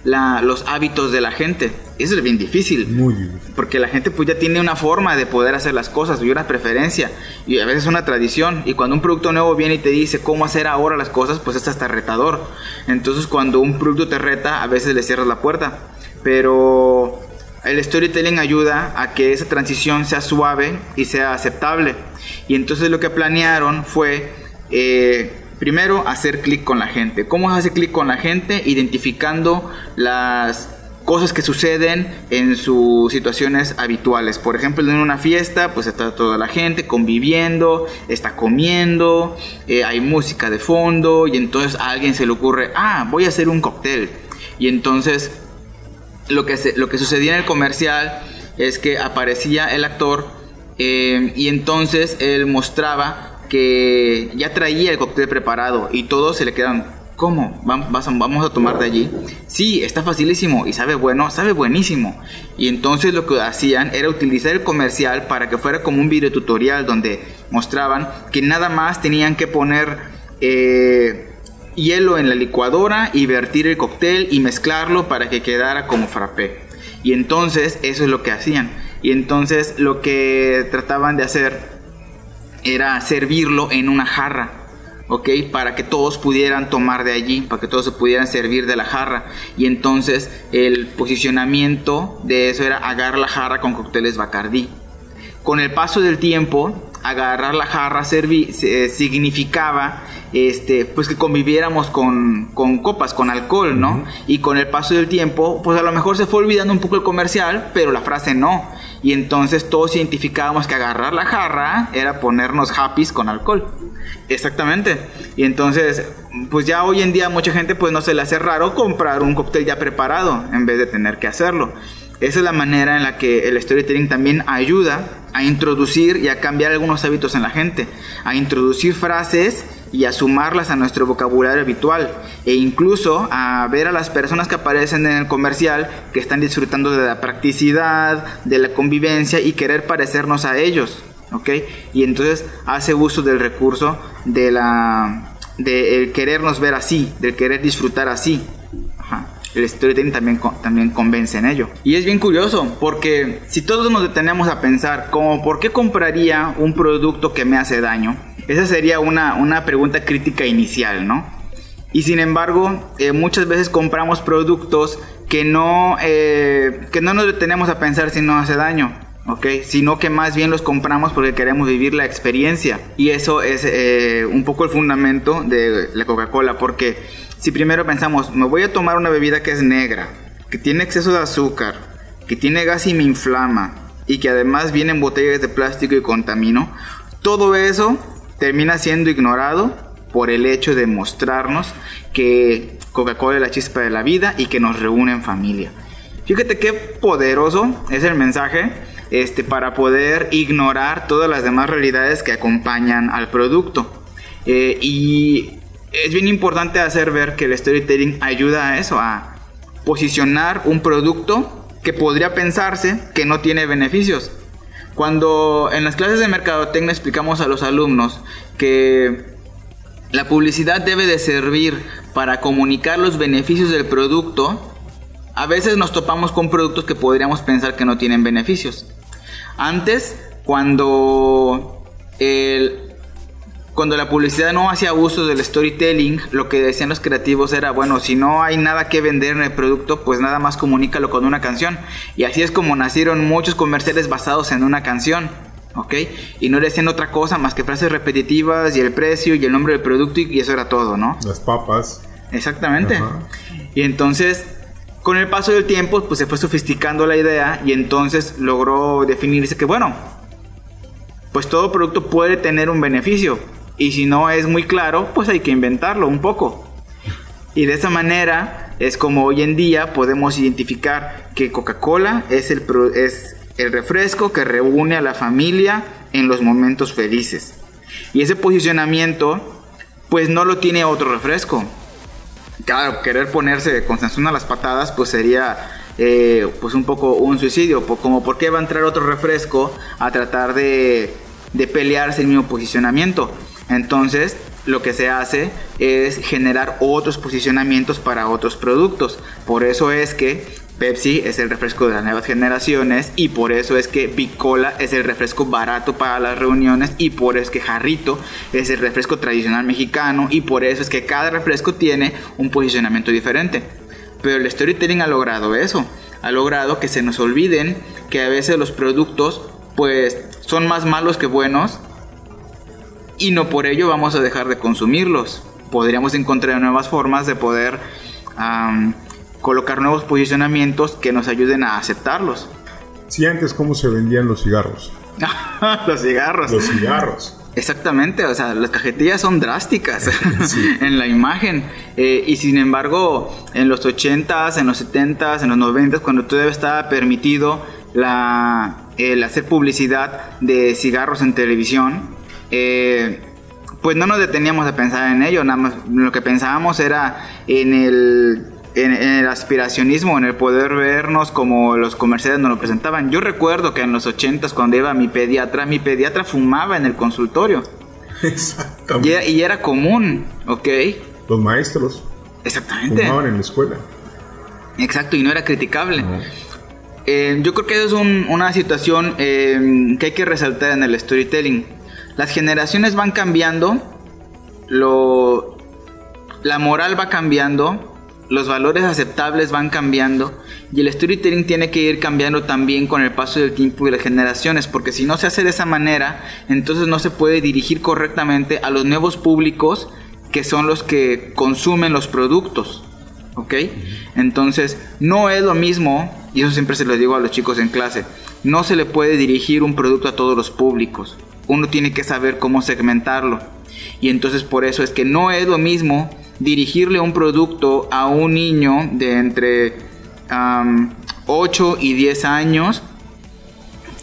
los 0.03 0.63
hábitos 0.67 1.11
de 1.11 1.21
la 1.21 1.31
gente. 1.31 1.71
Eso 1.99 2.15
es 2.15 2.23
bien 2.23 2.37
difícil. 2.37 2.87
Muy 2.87 3.13
difícil. 3.13 3.53
Porque 3.55 3.79
la 3.79 3.87
gente 3.87 4.09
pues 4.09 4.27
ya 4.27 4.39
tiene 4.39 4.59
una 4.59 4.75
forma 4.75 5.15
de 5.15 5.25
poder 5.25 5.53
hacer 5.53 5.73
las 5.73 5.89
cosas 5.89 6.21
y 6.23 6.31
una 6.31 6.47
preferencia 6.47 7.11
y 7.45 7.59
a 7.59 7.65
veces 7.65 7.85
una 7.85 8.05
tradición. 8.05 8.63
Y 8.65 8.73
cuando 8.73 8.95
un 8.95 9.01
producto 9.01 9.31
nuevo 9.31 9.55
viene 9.55 9.75
y 9.75 9.79
te 9.79 9.89
dice 9.89 10.19
cómo 10.19 10.45
hacer 10.45 10.67
ahora 10.67 10.97
las 10.97 11.09
cosas, 11.09 11.39
pues 11.39 11.57
es 11.57 11.67
hasta 11.67 11.87
retador. 11.87 12.47
Entonces 12.87 13.27
cuando 13.27 13.59
un 13.59 13.77
producto 13.77 14.07
te 14.07 14.17
reta, 14.17 14.63
a 14.63 14.67
veces 14.67 14.95
le 14.95 15.03
cierras 15.03 15.27
la 15.27 15.41
puerta. 15.41 15.79
Pero 16.23 17.21
el 17.63 17.83
storytelling 17.83 18.39
ayuda 18.39 18.93
a 18.95 19.13
que 19.13 19.33
esa 19.33 19.45
transición 19.45 20.05
sea 20.05 20.21
suave 20.21 20.79
y 20.95 21.05
sea 21.05 21.33
aceptable. 21.33 21.95
Y 22.47 22.55
entonces 22.55 22.89
lo 22.89 22.99
que 22.99 23.09
planearon 23.09 23.85
fue... 23.85 24.33
Eh, 24.73 25.40
Primero, 25.61 26.07
hacer 26.07 26.41
clic 26.41 26.63
con 26.63 26.79
la 26.79 26.87
gente. 26.87 27.27
¿Cómo 27.27 27.51
se 27.51 27.59
hace 27.59 27.71
clic 27.71 27.91
con 27.91 28.07
la 28.07 28.17
gente? 28.17 28.63
Identificando 28.65 29.71
las 29.95 30.69
cosas 31.05 31.33
que 31.33 31.43
suceden 31.43 32.11
en 32.31 32.55
sus 32.55 33.11
situaciones 33.11 33.75
habituales. 33.77 34.39
Por 34.39 34.55
ejemplo, 34.55 34.83
en 34.83 34.97
una 34.97 35.19
fiesta, 35.19 35.75
pues 35.75 35.85
está 35.85 36.15
toda 36.15 36.39
la 36.39 36.47
gente 36.47 36.87
conviviendo, 36.87 37.85
está 38.07 38.35
comiendo, 38.35 39.37
eh, 39.67 39.83
hay 39.83 40.01
música 40.01 40.49
de 40.49 40.57
fondo 40.57 41.27
y 41.27 41.37
entonces 41.37 41.79
a 41.79 41.91
alguien 41.91 42.15
se 42.15 42.25
le 42.25 42.31
ocurre, 42.31 42.71
ah, 42.75 43.07
voy 43.11 43.25
a 43.25 43.27
hacer 43.27 43.47
un 43.47 43.61
cóctel. 43.61 44.09
Y 44.57 44.67
entonces 44.67 45.29
lo 46.27 46.47
que, 46.47 46.57
lo 46.75 46.89
que 46.89 46.97
sucedía 46.97 47.33
en 47.33 47.41
el 47.41 47.45
comercial 47.45 48.23
es 48.57 48.79
que 48.79 48.97
aparecía 48.97 49.67
el 49.67 49.83
actor 49.83 50.27
eh, 50.79 51.33
y 51.35 51.49
entonces 51.49 52.17
él 52.19 52.47
mostraba 52.47 53.30
que 53.51 54.31
ya 54.33 54.53
traía 54.53 54.91
el 54.91 54.97
cóctel 54.97 55.27
preparado 55.27 55.89
y 55.91 56.03
todos 56.03 56.37
se 56.37 56.45
le 56.45 56.53
quedan, 56.53 56.85
¿cómo? 57.17 57.61
¿Vamos 57.65 58.45
a 58.45 58.53
tomar 58.53 58.79
de 58.79 58.85
allí? 58.85 59.11
Sí, 59.47 59.83
está 59.83 60.03
facilísimo 60.03 60.65
y 60.65 60.71
sabe 60.71 60.95
bueno, 60.95 61.29
sabe 61.29 61.51
buenísimo. 61.51 62.17
Y 62.57 62.69
entonces 62.69 63.13
lo 63.13 63.25
que 63.25 63.41
hacían 63.41 63.93
era 63.93 64.07
utilizar 64.07 64.53
el 64.53 64.63
comercial 64.63 65.27
para 65.27 65.49
que 65.49 65.57
fuera 65.57 65.83
como 65.83 65.99
un 65.99 66.07
video 66.07 66.31
tutorial 66.31 66.85
donde 66.85 67.19
mostraban 67.49 68.07
que 68.31 68.41
nada 68.41 68.69
más 68.69 69.01
tenían 69.01 69.35
que 69.35 69.47
poner 69.47 69.97
eh, 70.39 71.27
hielo 71.75 72.17
en 72.17 72.29
la 72.29 72.35
licuadora 72.35 73.09
y 73.11 73.25
vertir 73.25 73.67
el 73.67 73.75
cóctel 73.75 74.29
y 74.31 74.39
mezclarlo 74.39 75.09
para 75.09 75.29
que 75.29 75.41
quedara 75.41 75.87
como 75.87 76.07
frappé. 76.07 76.61
Y 77.03 77.11
entonces 77.11 77.79
eso 77.83 78.05
es 78.05 78.09
lo 78.09 78.23
que 78.23 78.31
hacían. 78.31 78.71
Y 79.01 79.11
entonces 79.11 79.75
lo 79.77 79.99
que 79.99 80.69
trataban 80.71 81.17
de 81.17 81.23
hacer 81.23 81.80
era 82.63 82.99
servirlo 83.01 83.71
en 83.71 83.89
una 83.89 84.05
jarra. 84.05 84.61
¿ok? 85.07 85.29
Para 85.51 85.75
que 85.75 85.83
todos 85.83 86.17
pudieran 86.17 86.69
tomar 86.69 87.03
de 87.03 87.11
allí, 87.11 87.41
para 87.41 87.59
que 87.59 87.67
todos 87.67 87.83
se 87.83 87.91
pudieran 87.91 88.27
servir 88.27 88.65
de 88.65 88.77
la 88.77 88.85
jarra. 88.85 89.25
Y 89.57 89.65
entonces 89.65 90.31
el 90.53 90.87
posicionamiento 90.87 92.21
de 92.23 92.49
eso 92.49 92.63
era 92.63 92.77
agarrar 92.77 93.19
la 93.19 93.27
jarra 93.27 93.59
con 93.59 93.73
cócteles 93.73 94.15
Bacardí. 94.15 94.69
Con 95.43 95.59
el 95.59 95.73
paso 95.73 95.99
del 95.99 96.17
tiempo, 96.17 96.91
agarrar 97.03 97.55
la 97.55 97.65
jarra 97.65 98.03
significaba 98.05 100.03
este, 100.33 100.85
pues 100.85 101.07
que 101.07 101.15
conviviéramos 101.15 101.87
con, 101.89 102.51
copas, 102.81 103.13
con 103.13 103.29
alcohol, 103.29 103.79
¿no? 103.79 104.05
Y 104.27 104.39
con 104.39 104.57
el 104.57 104.67
paso 104.67 104.93
del 104.93 105.07
tiempo, 105.09 105.61
pues 105.63 105.79
a 105.79 105.83
lo 105.83 105.91
mejor 105.91 106.15
se 106.15 106.25
fue 106.25 106.39
olvidando 106.39 106.73
un 106.73 106.79
poco 106.79 106.95
el 106.95 107.03
comercial, 107.03 107.71
pero 107.73 107.91
la 107.91 108.01
frase 108.01 108.33
no. 108.33 108.69
Y 109.03 109.13
entonces 109.13 109.69
todos 109.69 109.95
identificábamos 109.95 110.67
que 110.67 110.75
agarrar 110.75 111.13
la 111.13 111.25
jarra 111.25 111.89
era 111.93 112.19
ponernos 112.19 112.77
happy 112.77 113.05
con 113.07 113.29
alcohol. 113.29 113.67
Exactamente. 114.29 114.97
Y 115.35 115.43
entonces, 115.43 116.05
pues 116.49 116.65
ya 116.65 116.83
hoy 116.83 117.01
en 117.01 117.11
día 117.11 117.29
mucha 117.29 117.51
gente 117.51 117.75
pues 117.75 117.91
no 117.91 118.01
se 118.01 118.13
le 118.13 118.21
hace 118.21 118.37
raro 118.37 118.75
comprar 118.75 119.23
un 119.23 119.33
cóctel 119.33 119.65
ya 119.65 119.79
preparado 119.79 120.45
en 120.53 120.65
vez 120.65 120.77
de 120.77 120.85
tener 120.85 121.17
que 121.17 121.27
hacerlo. 121.27 121.73
Esa 122.19 122.39
es 122.39 122.45
la 122.45 122.51
manera 122.51 122.97
en 122.97 123.03
la 123.03 123.17
que 123.17 123.47
el 123.47 123.59
storytelling 123.59 124.07
también 124.07 124.43
ayuda 124.45 125.09
a 125.33 125.43
introducir 125.43 126.17
y 126.17 126.27
a 126.27 126.39
cambiar 126.39 126.71
algunos 126.71 127.03
hábitos 127.03 127.33
en 127.33 127.41
la 127.41 127.49
gente, 127.49 127.87
a 128.23 128.35
introducir 128.35 128.93
frases 128.93 129.65
y 129.91 130.05
a 130.05 130.11
sumarlas 130.11 130.69
a 130.69 130.75
nuestro 130.75 131.05
vocabulario 131.05 131.61
habitual 131.61 132.11
e 132.45 132.53
incluso 132.53 133.27
a 133.31 133.67
ver 133.69 133.87
a 133.87 133.91
las 133.91 134.09
personas 134.09 134.47
que 134.47 134.55
aparecen 134.55 135.05
en 135.05 135.17
el 135.17 135.27
comercial 135.27 135.89
que 136.13 136.19
están 136.19 136.39
disfrutando 136.39 136.91
de 136.91 137.05
la 137.05 137.21
practicidad, 137.21 138.25
de 138.45 138.59
la 138.59 138.73
convivencia 138.73 139.39
y 139.39 139.53
querer 139.53 139.85
parecernos 139.85 140.45
a 140.45 140.57
ellos, 140.57 141.03
¿ok? 141.31 141.49
Y 141.93 142.03
entonces 142.03 142.45
hace 142.65 142.93
uso 142.93 143.21
del 143.21 143.39
recurso 143.39 143.97
de 144.25 144.51
la 144.51 145.35
de 145.57 145.97
el 145.97 146.11
querernos 146.11 146.59
ver 146.59 146.73
así, 146.73 147.13
del 147.19 147.35
querer 147.35 147.61
disfrutar 147.61 148.07
así 148.07 148.41
el 149.55 149.67
storytelling 149.67 150.11
también, 150.11 150.39
también 150.61 150.89
convence 150.91 151.37
en 151.37 151.45
ello. 151.45 151.69
Y 151.83 151.95
es 151.95 152.05
bien 152.05 152.19
curioso, 152.19 152.77
porque 152.79 153.41
si 153.47 153.61
todos 153.61 153.91
nos 153.91 154.01
detenemos 154.01 154.47
a 154.47 154.61
pensar 154.61 155.09
como 155.11 155.43
por 155.43 155.59
qué 155.59 155.71
compraría 155.71 156.55
un 156.57 156.73
producto 156.73 157.33
que 157.33 157.45
me 157.45 157.57
hace 157.57 157.81
daño, 157.81 158.15
esa 158.51 158.65
sería 158.65 158.99
una, 158.99 159.35
una 159.35 159.65
pregunta 159.65 160.05
crítica 160.05 160.45
inicial, 160.45 161.07
¿no? 161.07 161.25
Y 161.93 162.03
sin 162.03 162.19
embargo, 162.19 162.91
eh, 162.99 163.11
muchas 163.11 163.47
veces 163.47 163.69
compramos 163.69 164.21
productos 164.21 164.99
que 165.27 165.43
no, 165.43 165.97
eh, 166.01 166.87
que 166.91 167.01
no 167.01 167.13
nos 167.13 167.25
detenemos 167.25 167.69
a 167.69 167.79
pensar 167.79 168.09
si 168.09 168.21
nos 168.21 168.43
hace 168.43 168.55
daño. 168.55 168.93
¿ok? 169.27 169.47
Sino 169.63 169.99
que 169.99 170.09
más 170.09 170.35
bien 170.35 170.49
los 170.49 170.61
compramos 170.61 171.13
porque 171.13 171.33
queremos 171.33 171.67
vivir 171.67 171.93
la 171.93 172.05
experiencia. 172.05 172.79
Y 172.97 173.09
eso 173.09 173.41
es 173.41 173.65
eh, 173.65 174.25
un 174.25 174.43
poco 174.43 174.63
el 174.63 174.69
fundamento 174.69 175.43
de 175.43 175.89
la 175.93 176.05
Coca-Cola, 176.05 176.57
porque 176.57 176.97
si 177.37 177.51
primero 177.51 177.85
pensamos, 177.85 178.33
me 178.35 178.45
voy 178.45 178.63
a 178.63 178.73
tomar 178.73 178.97
una 178.97 179.09
bebida 179.09 179.43
que 179.43 179.51
es 179.51 179.61
negra, 179.61 180.09
que 180.49 180.57
tiene 180.57 180.83
exceso 180.83 181.11
de 181.11 181.19
azúcar, 181.19 181.75
que 182.27 182.35
tiene 182.35 182.65
gas 182.65 182.87
y 182.87 182.93
me 182.93 183.03
inflama, 183.03 183.75
y 184.07 184.19
que 184.19 184.29
además 184.29 184.71
viene 184.71 184.91
en 184.91 185.01
botellas 185.01 185.41
de 185.41 185.47
plástico 185.47 185.95
y 185.95 186.01
contamino, 186.01 186.71
todo 187.21 187.55
eso 187.55 187.97
termina 188.41 188.79
siendo 188.79 189.11
ignorado 189.11 189.77
por 190.11 190.31
el 190.31 190.47
hecho 190.47 190.73
de 190.73 190.87
mostrarnos 190.87 191.71
que 192.11 192.75
Coca-Cola 192.91 193.37
es 193.37 193.41
la 193.41 193.51
chispa 193.51 193.81
de 193.81 193.91
la 193.91 194.01
vida 194.01 194.33
y 194.35 194.47
que 194.47 194.59
nos 194.59 194.79
reúne 194.79 195.11
en 195.11 195.21
familia. 195.21 195.71
Fíjate 196.25 196.57
qué 196.57 196.73
poderoso 196.73 197.85
es 197.91 198.03
el 198.03 198.15
mensaje 198.15 198.71
este, 199.11 199.43
para 199.43 199.75
poder 199.75 200.27
ignorar 200.31 201.07
todas 201.07 201.29
las 201.29 201.43
demás 201.43 201.69
realidades 201.69 202.23
que 202.23 202.31
acompañan 202.31 203.11
al 203.11 203.29
producto. 203.29 204.03
Eh, 204.47 204.79
y 204.81 205.59
es 205.91 206.11
bien 206.11 206.27
importante 206.27 206.79
hacer 206.79 207.11
ver 207.11 207.35
que 207.35 207.45
el 207.45 207.55
storytelling 207.55 208.17
ayuda 208.21 208.69
a 208.69 208.79
eso, 208.79 208.99
a 208.99 209.35
posicionar 209.85 210.63
un 210.65 210.79
producto 210.79 211.67
que 211.83 211.93
podría 211.93 212.33
pensarse 212.33 213.01
que 213.13 213.25
no 213.25 213.41
tiene 213.41 213.67
beneficios. 213.67 214.31
Cuando 214.95 215.69
en 215.71 215.83
las 215.83 215.95
clases 215.95 216.19
de 216.19 216.27
mercadotecnia 216.27 216.91
explicamos 216.91 217.41
a 217.41 217.47
los 217.47 217.63
alumnos 217.63 218.19
que 218.57 219.35
la 220.11 220.27
publicidad 220.27 220.81
debe 220.81 221.05
de 221.05 221.19
servir 221.19 221.85
para 222.13 222.41
comunicar 222.41 222.99
los 222.99 223.17
beneficios 223.17 223.71
del 223.71 223.85
producto, 223.85 224.73
a 225.33 225.45
veces 225.45 225.77
nos 225.77 225.93
topamos 225.93 226.31
con 226.31 226.49
productos 226.49 226.83
que 226.83 226.95
podríamos 226.95 227.41
pensar 227.41 227.75
que 227.75 227.85
no 227.85 227.97
tienen 227.97 228.23
beneficios. 228.23 228.85
Antes, 229.57 230.17
cuando 230.43 231.83
el, 232.19 232.90
cuando 233.73 233.95
la 233.95 234.09
publicidad 234.09 234.51
no 234.51 234.69
hacía 234.69 234.93
uso 234.93 235.25
del 235.25 235.43
storytelling, 235.43 236.21
lo 236.31 236.49
que 236.49 236.61
decían 236.61 236.89
los 236.89 236.99
creativos 236.99 237.53
era, 237.53 237.71
bueno, 237.71 237.99
si 237.99 238.15
no 238.15 238.43
hay 238.43 238.57
nada 238.57 238.89
que 238.89 239.01
vender 239.01 239.37
en 239.37 239.43
el 239.43 239.53
producto, 239.53 240.03
pues 240.03 240.19
nada 240.19 240.39
más 240.39 240.57
comunícalo 240.57 241.09
con 241.09 241.25
una 241.25 241.39
canción. 241.39 241.79
Y 242.17 242.25
así 242.25 242.41
es 242.41 242.51
como 242.51 242.75
nacieron 242.75 243.25
muchos 243.27 243.55
comerciales 243.55 244.09
basados 244.09 244.51
en 244.51 244.63
una 244.63 244.83
canción. 244.83 245.29
¿ok? 245.75 245.93
Y 246.39 246.49
no 246.49 246.59
decían 246.59 246.87
otra 246.87 247.11
cosa 247.11 247.37
más 247.37 247.53
que 247.53 247.63
frases 247.63 247.91
repetitivas 247.91 248.75
y 248.75 248.81
el 248.81 248.91
precio 248.91 249.35
y 249.35 249.45
el 249.45 249.51
nombre 249.51 249.73
del 249.73 249.81
producto 249.81 250.19
y 250.19 250.39
eso 250.39 250.51
era 250.51 250.67
todo, 250.67 250.97
¿no? 250.97 251.17
Las 251.25 251.39
papas. 251.39 252.01
Exactamente. 252.31 252.99
Y 253.73 253.81
entonces, 253.83 254.45
con 255.01 255.17
el 255.17 255.29
paso 255.29 255.51
del 255.51 255.65
tiempo, 255.65 256.03
pues 256.03 256.17
se 256.19 256.25
fue 256.25 256.37
sofisticando 256.37 257.05
la 257.05 257.15
idea 257.15 257.61
y 257.65 257.71
entonces 257.73 258.35
logró 258.37 259.05
definirse 259.05 259.55
que, 259.55 259.65
bueno, 259.65 259.93
pues 261.31 261.47
todo 261.47 261.71
producto 261.71 262.07
puede 262.09 262.37
tener 262.37 262.69
un 262.69 262.81
beneficio, 262.81 263.39
y 263.81 263.91
si 263.93 264.05
no 264.05 264.29
es 264.29 264.45
muy 264.45 264.65
claro, 264.65 265.09
pues 265.15 265.27
hay 265.27 265.39
que 265.39 265.49
inventarlo 265.49 266.07
un 266.07 266.21
poco. 266.21 266.67
Y 267.55 267.65
de 267.65 267.73
esa 267.73 267.89
manera 267.89 268.75
es 268.77 268.95
como 268.95 269.25
hoy 269.25 269.41
en 269.41 269.55
día 269.55 269.91
podemos 269.93 270.37
identificar 270.37 271.31
que 271.33 271.51
Coca-Cola 271.51 272.23
es 272.29 272.51
el, 272.51 272.63
es 272.93 273.37
el 273.57 273.71
refresco 273.71 274.31
que 274.31 274.45
reúne 274.45 274.97
a 274.97 275.01
la 275.01 275.15
familia 275.15 275.83
en 276.13 276.27
los 276.27 276.43
momentos 276.43 276.93
felices. 276.93 277.55
Y 278.13 278.21
ese 278.21 278.35
posicionamiento, 278.35 279.63
pues 280.09 280.29
no 280.29 280.45
lo 280.45 280.59
tiene 280.59 280.83
otro 280.83 281.11
refresco. 281.11 281.63
Claro, 282.65 283.01
querer 283.01 283.31
ponerse 283.31 283.83
con 283.85 283.97
a 284.27 284.31
las 284.31 284.45
patadas, 284.45 284.91
pues 284.91 285.09
sería 285.09 285.57
eh, 285.97 286.47
pues 286.61 286.75
un 286.75 286.83
poco 286.83 287.13
un 287.13 287.39
suicidio. 287.39 287.83
Como 287.87 288.23
por 288.23 288.37
qué 288.37 288.51
va 288.51 288.59
a 288.59 288.61
entrar 288.61 288.83
otro 288.83 289.07
refresco 289.07 289.75
a 289.97 290.11
tratar 290.11 290.53
de, 290.53 291.11
de 291.53 291.65
pelearse 291.65 292.21
el 292.21 292.27
mismo 292.27 292.43
posicionamiento. 292.43 293.31
Entonces, 293.71 294.35
lo 294.65 294.81
que 294.81 294.93
se 294.93 295.09
hace 295.09 295.49
es 295.79 296.17
generar 296.17 296.77
otros 296.81 297.17
posicionamientos 297.17 297.99
para 297.99 298.27
otros 298.27 298.57
productos. 298.57 299.17
Por 299.45 299.63
eso 299.63 299.91
es 299.91 300.13
que 300.13 300.45
Pepsi 300.77 301.21
es 301.23 301.39
el 301.39 301.49
refresco 301.49 301.87
de 301.87 301.93
las 301.93 302.03
nuevas 302.03 302.25
generaciones 302.25 303.13
y 303.15 303.29
por 303.29 303.51
eso 303.51 303.77
es 303.77 303.87
que 303.87 304.07
Bicola 304.07 304.73
es 304.79 304.93
el 304.93 305.03
refresco 305.03 305.45
barato 305.45 305.97
para 305.97 306.19
las 306.19 306.37
reuniones 306.37 306.93
y 306.97 307.11
por 307.11 307.37
eso 307.37 307.45
es 307.45 307.51
que 307.51 307.61
Jarrito 307.61 308.19
es 308.51 308.69
el 308.69 308.79
refresco 308.79 309.19
tradicional 309.19 309.65
mexicano 309.65 310.27
y 310.29 310.41
por 310.41 310.63
eso 310.63 310.81
es 310.81 310.89
que 310.89 311.05
cada 311.05 311.29
refresco 311.29 311.75
tiene 311.75 312.13
un 312.37 312.49
posicionamiento 312.49 313.11
diferente. 313.11 313.63
Pero 314.21 314.37
el 314.37 314.51
storytelling 314.51 315.01
ha 315.01 315.07
logrado 315.07 315.55
eso, 315.55 315.85
ha 316.21 316.31
logrado 316.31 316.79
que 316.79 316.87
se 316.87 317.01
nos 317.01 317.19
olviden 317.19 317.77
que 318.09 318.21
a 318.21 318.29
veces 318.29 318.57
los 318.57 318.71
productos 318.71 319.41
pues 319.75 320.17
son 320.41 320.67
más 320.67 320.85
malos 320.85 321.17
que 321.17 321.25
buenos 321.25 321.79
y 323.21 323.31
no 323.31 323.49
por 323.49 323.67
ello 323.67 323.87
vamos 323.87 324.15
a 324.15 324.19
dejar 324.19 324.47
de 324.47 324.57
consumirlos. 324.57 325.43
podríamos 325.71 326.15
encontrar 326.15 326.59
nuevas 326.59 326.89
formas 326.89 327.25
de 327.27 327.35
poder 327.35 327.79
colocar 329.41 329.81
nuevos 329.81 330.03
posicionamientos 330.03 330.93
que 330.93 331.13
nos 331.13 331.27
ayuden 331.27 331.63
a 331.63 331.77
aceptarlos. 331.77 332.49
Si 333.07 333.25
antes, 333.25 333.53
¿cómo 333.53 333.75
se 333.75 333.87
vendían 333.87 334.27
los 334.27 334.43
cigarros? 334.43 334.91
los 335.87 336.01
cigarros. 336.01 336.51
Los 336.51 336.65
cigarros. 336.65 337.37
Exactamente, 337.53 338.25
o 338.25 338.33
sea, 338.33 338.55
las 338.55 338.69
cajetillas 338.69 339.19
son 339.19 339.39
drásticas 339.39 340.09
en 340.81 340.97
la 340.97 341.07
imagen. 341.07 341.63
Eh, 341.97 342.23
y 342.25 342.37
sin 342.37 342.57
embargo, 342.57 343.35
en 343.53 343.67
los 343.69 343.85
80s, 343.85 344.57
en 344.57 344.67
los 344.67 344.93
70s, 344.93 345.43
en 345.43 345.49
los 345.49 345.57
90s, 345.57 345.99
cuando 345.99 346.25
todavía 346.25 346.51
estaba 346.51 346.89
permitido 346.89 347.63
la, 347.93 348.87
el 348.97 349.23
hacer 349.23 349.45
publicidad 349.45 350.39
de 350.39 350.75
cigarros 350.75 351.21
en 351.21 351.33
televisión, 351.33 352.20
eh, 352.51 353.19
pues 353.81 353.97
no 353.97 354.05
nos 354.05 354.19
deteníamos 354.19 354.67
a 354.67 354.75
pensar 354.75 355.11
en 355.11 355.23
ello, 355.23 355.43
nada 355.43 355.57
más 355.57 355.73
lo 355.91 356.11
que 356.11 356.21
pensábamos 356.21 356.79
era 356.79 357.27
en 357.47 357.73
el 357.73 358.51
en, 358.75 358.93
el 358.93 359.27
aspiracionismo, 359.27 360.17
en 360.17 360.25
el 360.25 360.35
poder 360.35 360.73
vernos 360.75 361.31
como 361.31 361.77
los 361.77 361.95
comerciales 361.95 362.39
nos 362.39 362.51
lo 362.51 362.59
presentaban. 362.59 363.11
Yo 363.11 363.19
recuerdo 363.19 363.73
que 363.73 363.81
en 363.81 363.91
los 363.91 364.05
80 364.05 364.49
cuando 364.49 364.77
iba 364.77 364.91
a 364.91 364.93
mi 364.93 365.07
pediatra, 365.07 365.65
mi 365.65 365.79
pediatra 365.79 366.23
fumaba 366.23 366.77
en 366.77 366.85
el 366.85 366.95
consultorio. 366.95 367.63
Exactamente. 368.23 369.29
Y 369.29 369.41
era, 369.41 369.61
común, 369.61 370.25
¿ok? 370.47 370.67
Los 371.27 371.39
maestros. 371.39 372.03
Exactamente. 372.43 373.03
Fumaban 373.03 373.27
en 373.27 373.33
la 373.35 373.41
escuela. 373.41 373.75
Exacto, 374.77 375.15
y 375.15 375.23
no 375.23 375.31
era 375.31 375.43
criticable. 375.43 376.03
Eh, 377.05 377.39
yo 377.41 377.53
creo 377.53 377.67
que 377.67 377.83
eso 377.83 377.99
es 377.99 378.27
una 378.29 378.53
situación 378.53 379.15
eh, 379.17 379.95
que 379.99 380.07
hay 380.07 380.11
que 380.11 380.25
resaltar 380.25 380.71
en 380.71 380.83
el 380.83 380.99
storytelling. 380.99 381.65
Las 382.17 382.31
generaciones 382.31 382.95
van 382.95 383.11
cambiando, 383.11 383.77
lo, 384.67 385.57
la 386.43 386.59
moral 386.59 386.99
va 386.99 387.09
cambiando, 387.09 387.91
los 388.29 388.47
valores 388.47 388.85
aceptables 388.85 389.51
van 389.51 389.69
cambiando 389.69 390.33
y 390.71 390.79
el 390.79 390.91
storytelling 390.91 391.45
tiene 391.45 391.69
que 391.69 391.81
ir 391.81 391.99
cambiando 391.99 392.43
también 392.43 392.87
con 392.87 393.01
el 393.01 393.11
paso 393.11 393.41
del 393.41 393.53
tiempo 393.53 393.87
y 393.87 393.91
las 393.91 394.01
generaciones, 394.01 394.67
porque 394.67 394.93
si 394.93 395.03
no 395.03 395.17
se 395.17 395.27
hace 395.27 395.43
de 395.43 395.49
esa 395.49 395.65
manera, 395.65 396.23
entonces 396.47 396.87
no 396.87 396.99
se 396.99 397.09
puede 397.09 397.41
dirigir 397.41 397.81
correctamente 397.81 398.59
a 398.63 398.69
los 398.69 398.85
nuevos 398.85 399.17
públicos 399.17 399.89
que 400.31 400.45
son 400.45 400.65
los 400.65 400.81
que 400.81 401.33
consumen 401.35 401.91
los 401.91 402.07
productos. 402.07 402.83
¿Ok? 403.35 403.53
Entonces, 404.15 404.77
no 404.99 405.29
es 405.29 405.41
lo 405.41 405.53
mismo, 405.53 406.13
y 406.33 406.41
eso 406.41 406.51
siempre 406.51 406.75
se 406.75 406.85
lo 406.85 406.97
digo 406.97 407.15
a 407.15 407.19
los 407.19 407.31
chicos 407.31 407.59
en 407.59 407.69
clase, 407.69 408.05
no 408.43 408.63
se 408.63 408.75
le 408.75 408.85
puede 408.85 409.17
dirigir 409.17 409.63
un 409.63 409.75
producto 409.75 410.07
a 410.07 410.15
todos 410.15 410.35
los 410.35 410.49
públicos. 410.49 411.17
Uno 411.47 411.67
tiene 411.69 411.93
que 411.93 412.03
saber 412.03 412.39
cómo 412.39 412.61
segmentarlo. 412.61 413.39
Y 413.99 414.09
entonces 414.09 414.43
por 414.43 414.65
eso 414.65 414.83
es 414.83 414.91
que 414.91 415.05
no 415.05 415.31
es 415.31 415.47
lo 415.47 415.57
mismo 415.57 416.09
dirigirle 416.39 416.99
un 416.99 417.13
producto 417.13 417.87
a 417.91 418.07
un 418.07 418.33
niño 418.33 418.89
de 418.93 419.17
entre 419.17 419.75
8 421.27 421.77
y 421.79 421.93
10 421.93 422.25
años 422.25 422.81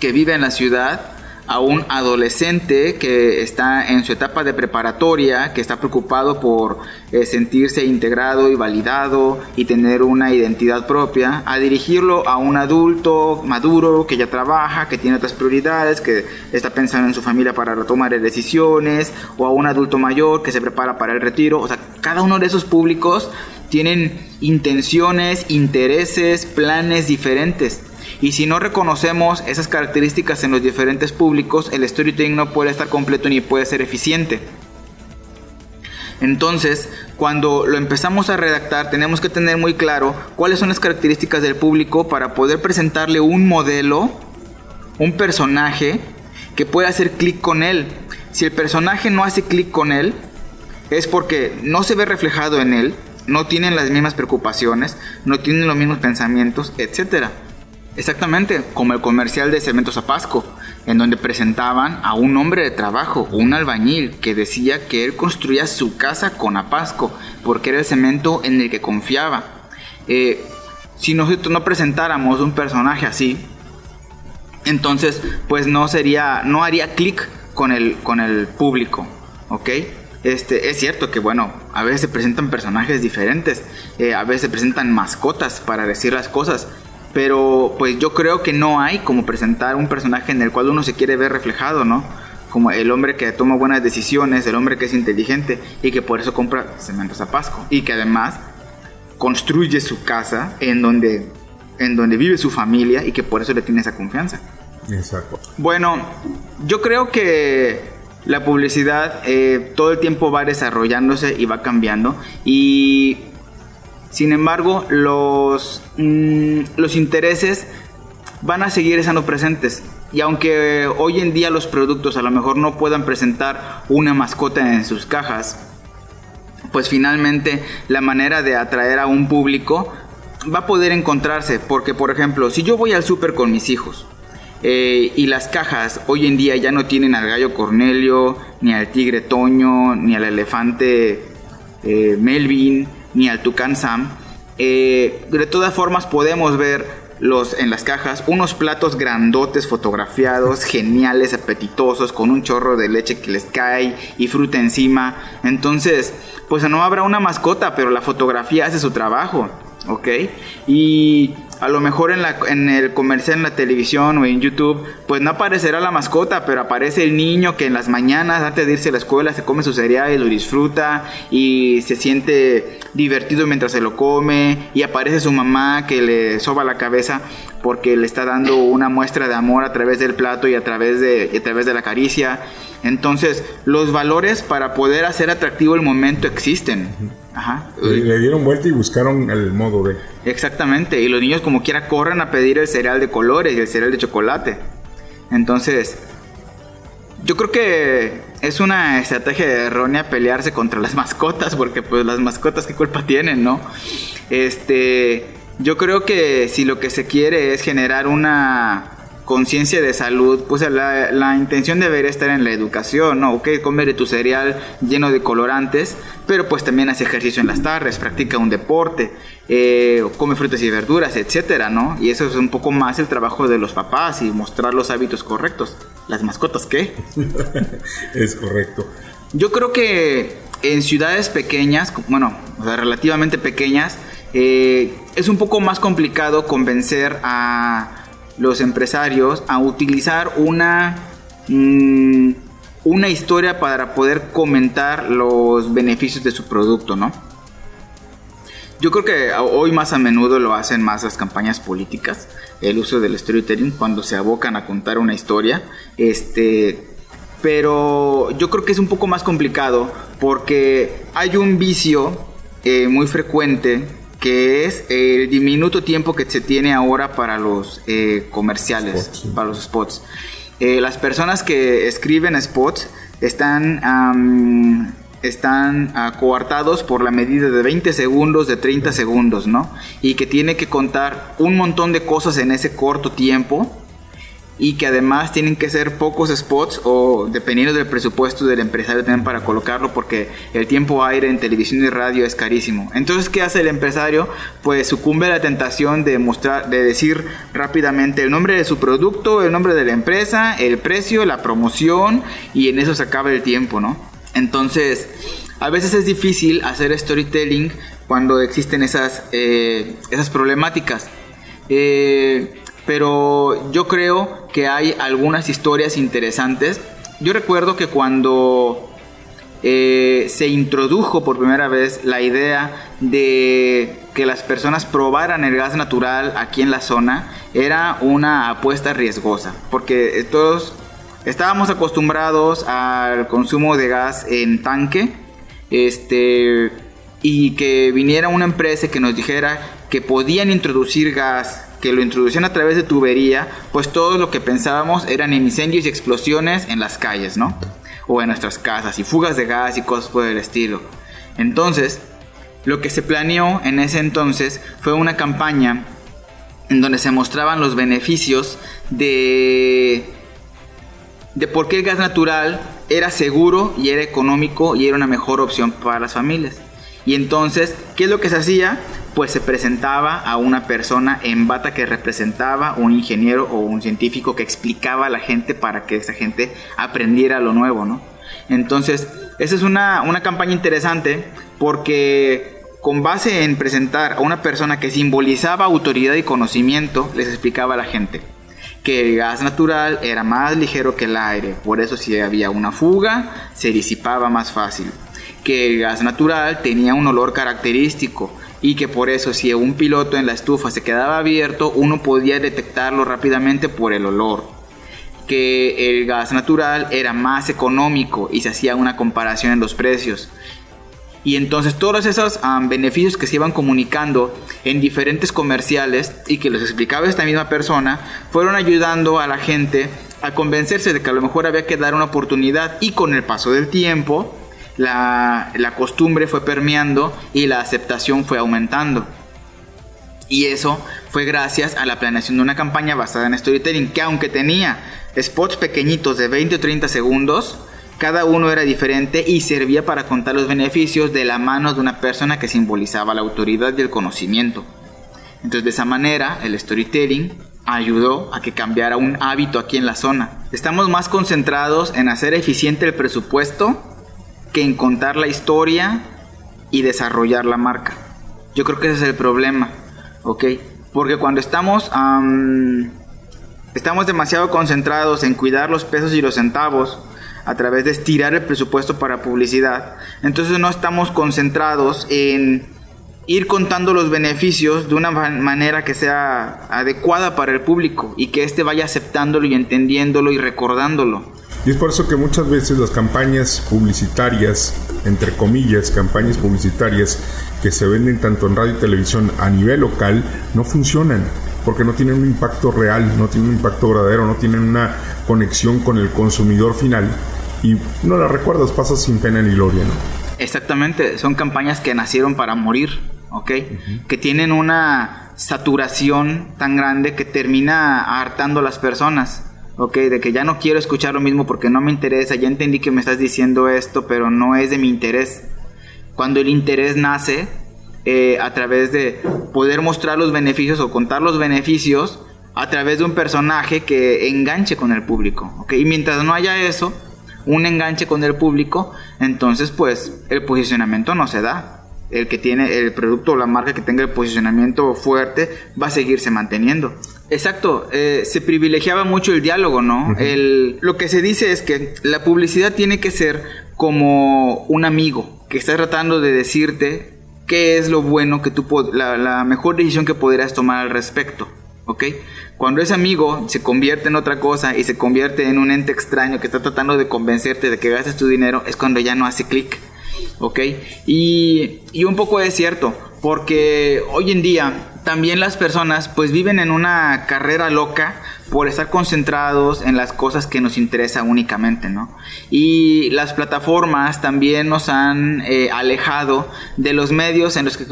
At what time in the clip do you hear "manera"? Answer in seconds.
128.00-128.42, 445.84-446.38, 475.10-475.84